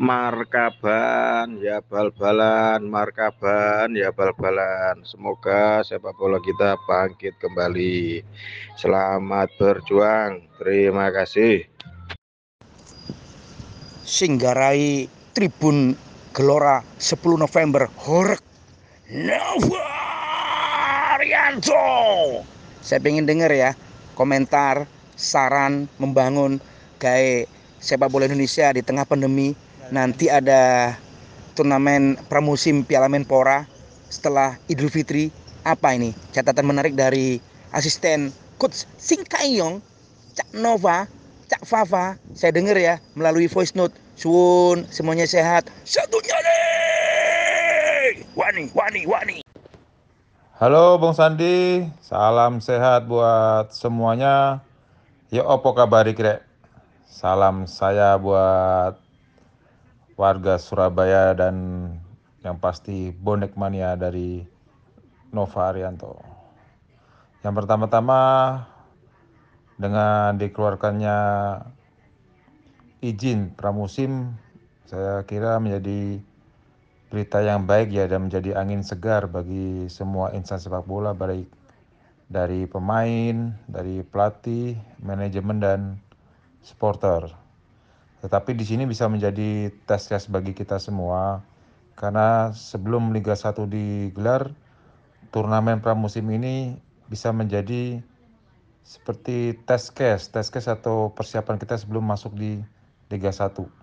[0.00, 5.04] markaban ya bal-balan, markaban ya bal-balan.
[5.04, 8.24] Semoga sepak bola kita bangkit kembali.
[8.80, 10.48] Selamat berjuang.
[10.56, 11.68] Terima kasih.
[14.00, 15.92] Singgarai Tribun
[16.32, 18.40] Gelora 10 November Horek
[19.12, 19.84] Novarianto
[22.80, 23.70] saya pengen denger ya
[24.20, 24.84] komentar
[25.16, 26.60] saran membangun
[27.00, 27.48] gaya
[27.80, 29.56] sepak bola Indonesia di tengah pandemi
[29.88, 30.92] nanti ada
[31.56, 33.64] turnamen pramusim Piala Menpora
[34.12, 35.32] setelah Idul Fitri
[35.64, 37.40] apa ini catatan menarik dari
[37.72, 38.28] asisten
[38.60, 39.80] coach Singkayong
[40.36, 41.08] Cak Nova
[41.48, 45.72] Cak Fafa saya dengar ya melalui voice note Suun, semuanya sehat.
[45.88, 46.60] Satu nyali.
[48.36, 49.40] Wani, wani, wani.
[50.60, 54.60] Halo Bung Sandi, salam sehat buat semuanya.
[55.32, 56.44] Ya opo kabari kira?
[57.08, 59.00] Salam saya buat
[60.20, 61.56] warga Surabaya dan
[62.44, 64.44] yang pasti bonek mania dari
[65.32, 66.20] Nova Arianto.
[67.40, 68.20] Yang pertama-tama
[69.80, 71.18] dengan dikeluarkannya
[73.00, 74.36] izin pramusim
[74.84, 76.20] saya kira menjadi
[77.10, 81.50] berita yang baik ya dan menjadi angin segar bagi semua insan sepak bola baik
[82.30, 85.80] dari pemain, dari pelatih, manajemen dan
[86.62, 87.26] supporter.
[88.22, 91.42] Tetapi di sini bisa menjadi tes tes bagi kita semua
[91.98, 94.54] karena sebelum Liga 1 digelar
[95.34, 96.78] turnamen pramusim ini
[97.10, 97.98] bisa menjadi
[98.86, 102.62] seperti tes case, tes case atau persiapan kita sebelum masuk di
[103.10, 103.79] Liga 1.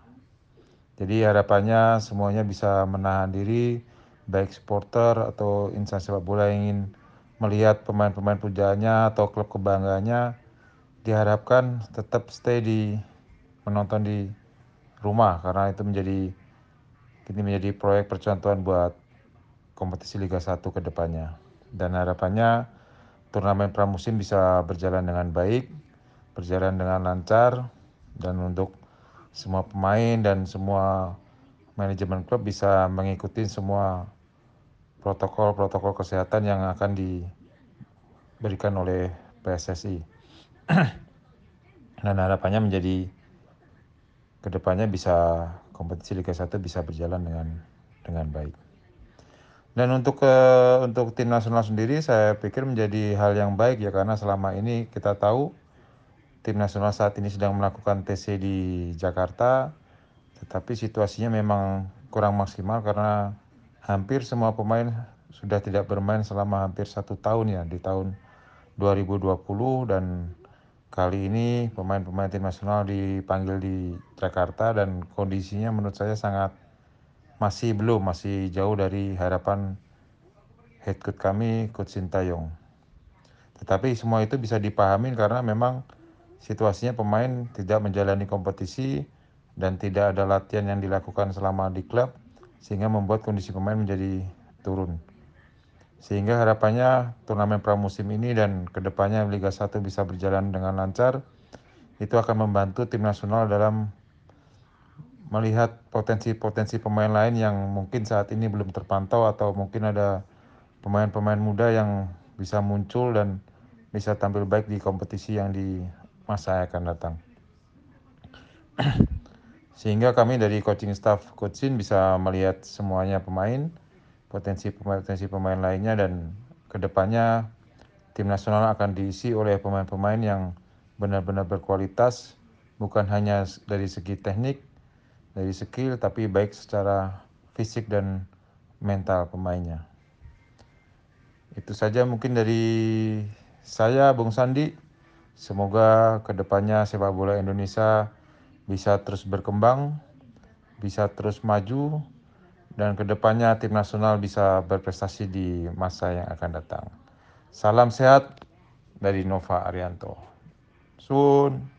[0.97, 3.77] Jadi harapannya semuanya bisa menahan diri,
[4.25, 6.79] baik supporter atau insan sepak bola yang ingin
[7.37, 10.33] melihat pemain-pemain pujaannya atau klub kebanggaannya
[11.05, 12.97] diharapkan tetap stay di
[13.61, 14.19] menonton di
[15.05, 16.19] rumah karena itu menjadi
[17.27, 18.95] ini menjadi proyek percontohan buat
[19.75, 21.35] kompetisi Liga 1 ke depannya.
[21.69, 22.65] Dan harapannya
[23.35, 25.67] turnamen pramusim bisa berjalan dengan baik,
[26.33, 27.67] berjalan dengan lancar
[28.15, 28.73] dan untuk
[29.31, 31.15] semua pemain dan semua
[31.77, 34.09] manajemen klub bisa mengikuti semua
[35.05, 39.13] protokol-protokol kesehatan yang akan diberikan oleh
[39.45, 40.01] PSSI.
[42.03, 43.09] Dan harapannya menjadi
[44.43, 47.47] ke depannya bisa kompetisi Liga 1 bisa berjalan dengan
[48.05, 48.55] dengan baik.
[49.77, 54.17] Dan untuk uh, untuk tim nasional sendiri saya pikir menjadi hal yang baik ya karena
[54.17, 55.53] selama ini kita tahu
[56.47, 58.57] tim nasional saat ini sedang melakukan TC di
[58.95, 59.75] Jakarta
[60.39, 63.35] tetapi situasinya memang kurang maksimal karena
[63.83, 64.87] hampir semua pemain
[65.27, 68.15] sudah tidak bermain selama hampir satu tahun ya di tahun
[68.79, 70.31] 2020 dan
[70.87, 73.77] kali ini pemain-pemain tim nasional dipanggil di
[74.15, 76.55] Jakarta dan kondisinya menurut saya sangat
[77.43, 79.75] masih belum, masih jauh dari harapan
[80.79, 82.47] head coach kami, Coach Sintayong.
[83.59, 85.83] Tetapi semua itu bisa dipahami karena memang
[86.41, 89.05] situasinya pemain tidak menjalani kompetisi
[89.57, 92.13] dan tidak ada latihan yang dilakukan selama di klub
[92.61, 94.21] sehingga membuat kondisi pemain menjadi
[94.61, 95.01] turun.
[95.97, 101.25] Sehingga harapannya turnamen pramusim ini dan ke depannya Liga 1 bisa berjalan dengan lancar,
[101.97, 103.89] itu akan membantu tim nasional dalam
[105.27, 110.23] melihat potensi-potensi pemain lain yang mungkin saat ini belum terpantau atau mungkin ada
[110.85, 112.07] pemain-pemain muda yang
[112.39, 113.41] bisa muncul dan
[113.91, 115.83] bisa tampil baik di kompetisi yang di
[116.27, 117.15] masa yang akan datang.
[119.79, 123.71] Sehingga kami dari coaching staff coachin bisa melihat semuanya pemain,
[124.29, 126.35] potensi-potensi pemain lainnya dan
[126.67, 127.47] ke depannya
[128.13, 130.41] tim nasional akan diisi oleh pemain-pemain yang
[130.97, 132.35] benar-benar berkualitas
[132.81, 134.61] bukan hanya dari segi teknik
[135.37, 137.13] dari skill tapi baik secara
[137.53, 138.25] fisik dan
[138.81, 139.85] mental pemainnya.
[141.53, 142.65] Itu saja mungkin dari
[143.61, 144.73] saya Bung Sandi.
[145.37, 148.09] Semoga ke depannya sepak bola Indonesia
[148.65, 149.93] bisa terus berkembang,
[150.81, 152.01] bisa terus maju,
[152.73, 156.85] dan ke depannya tim nasional bisa berprestasi di masa yang akan datang.
[157.53, 158.41] Salam sehat
[158.97, 160.17] dari Nova Arianto.
[160.97, 161.76] Sun.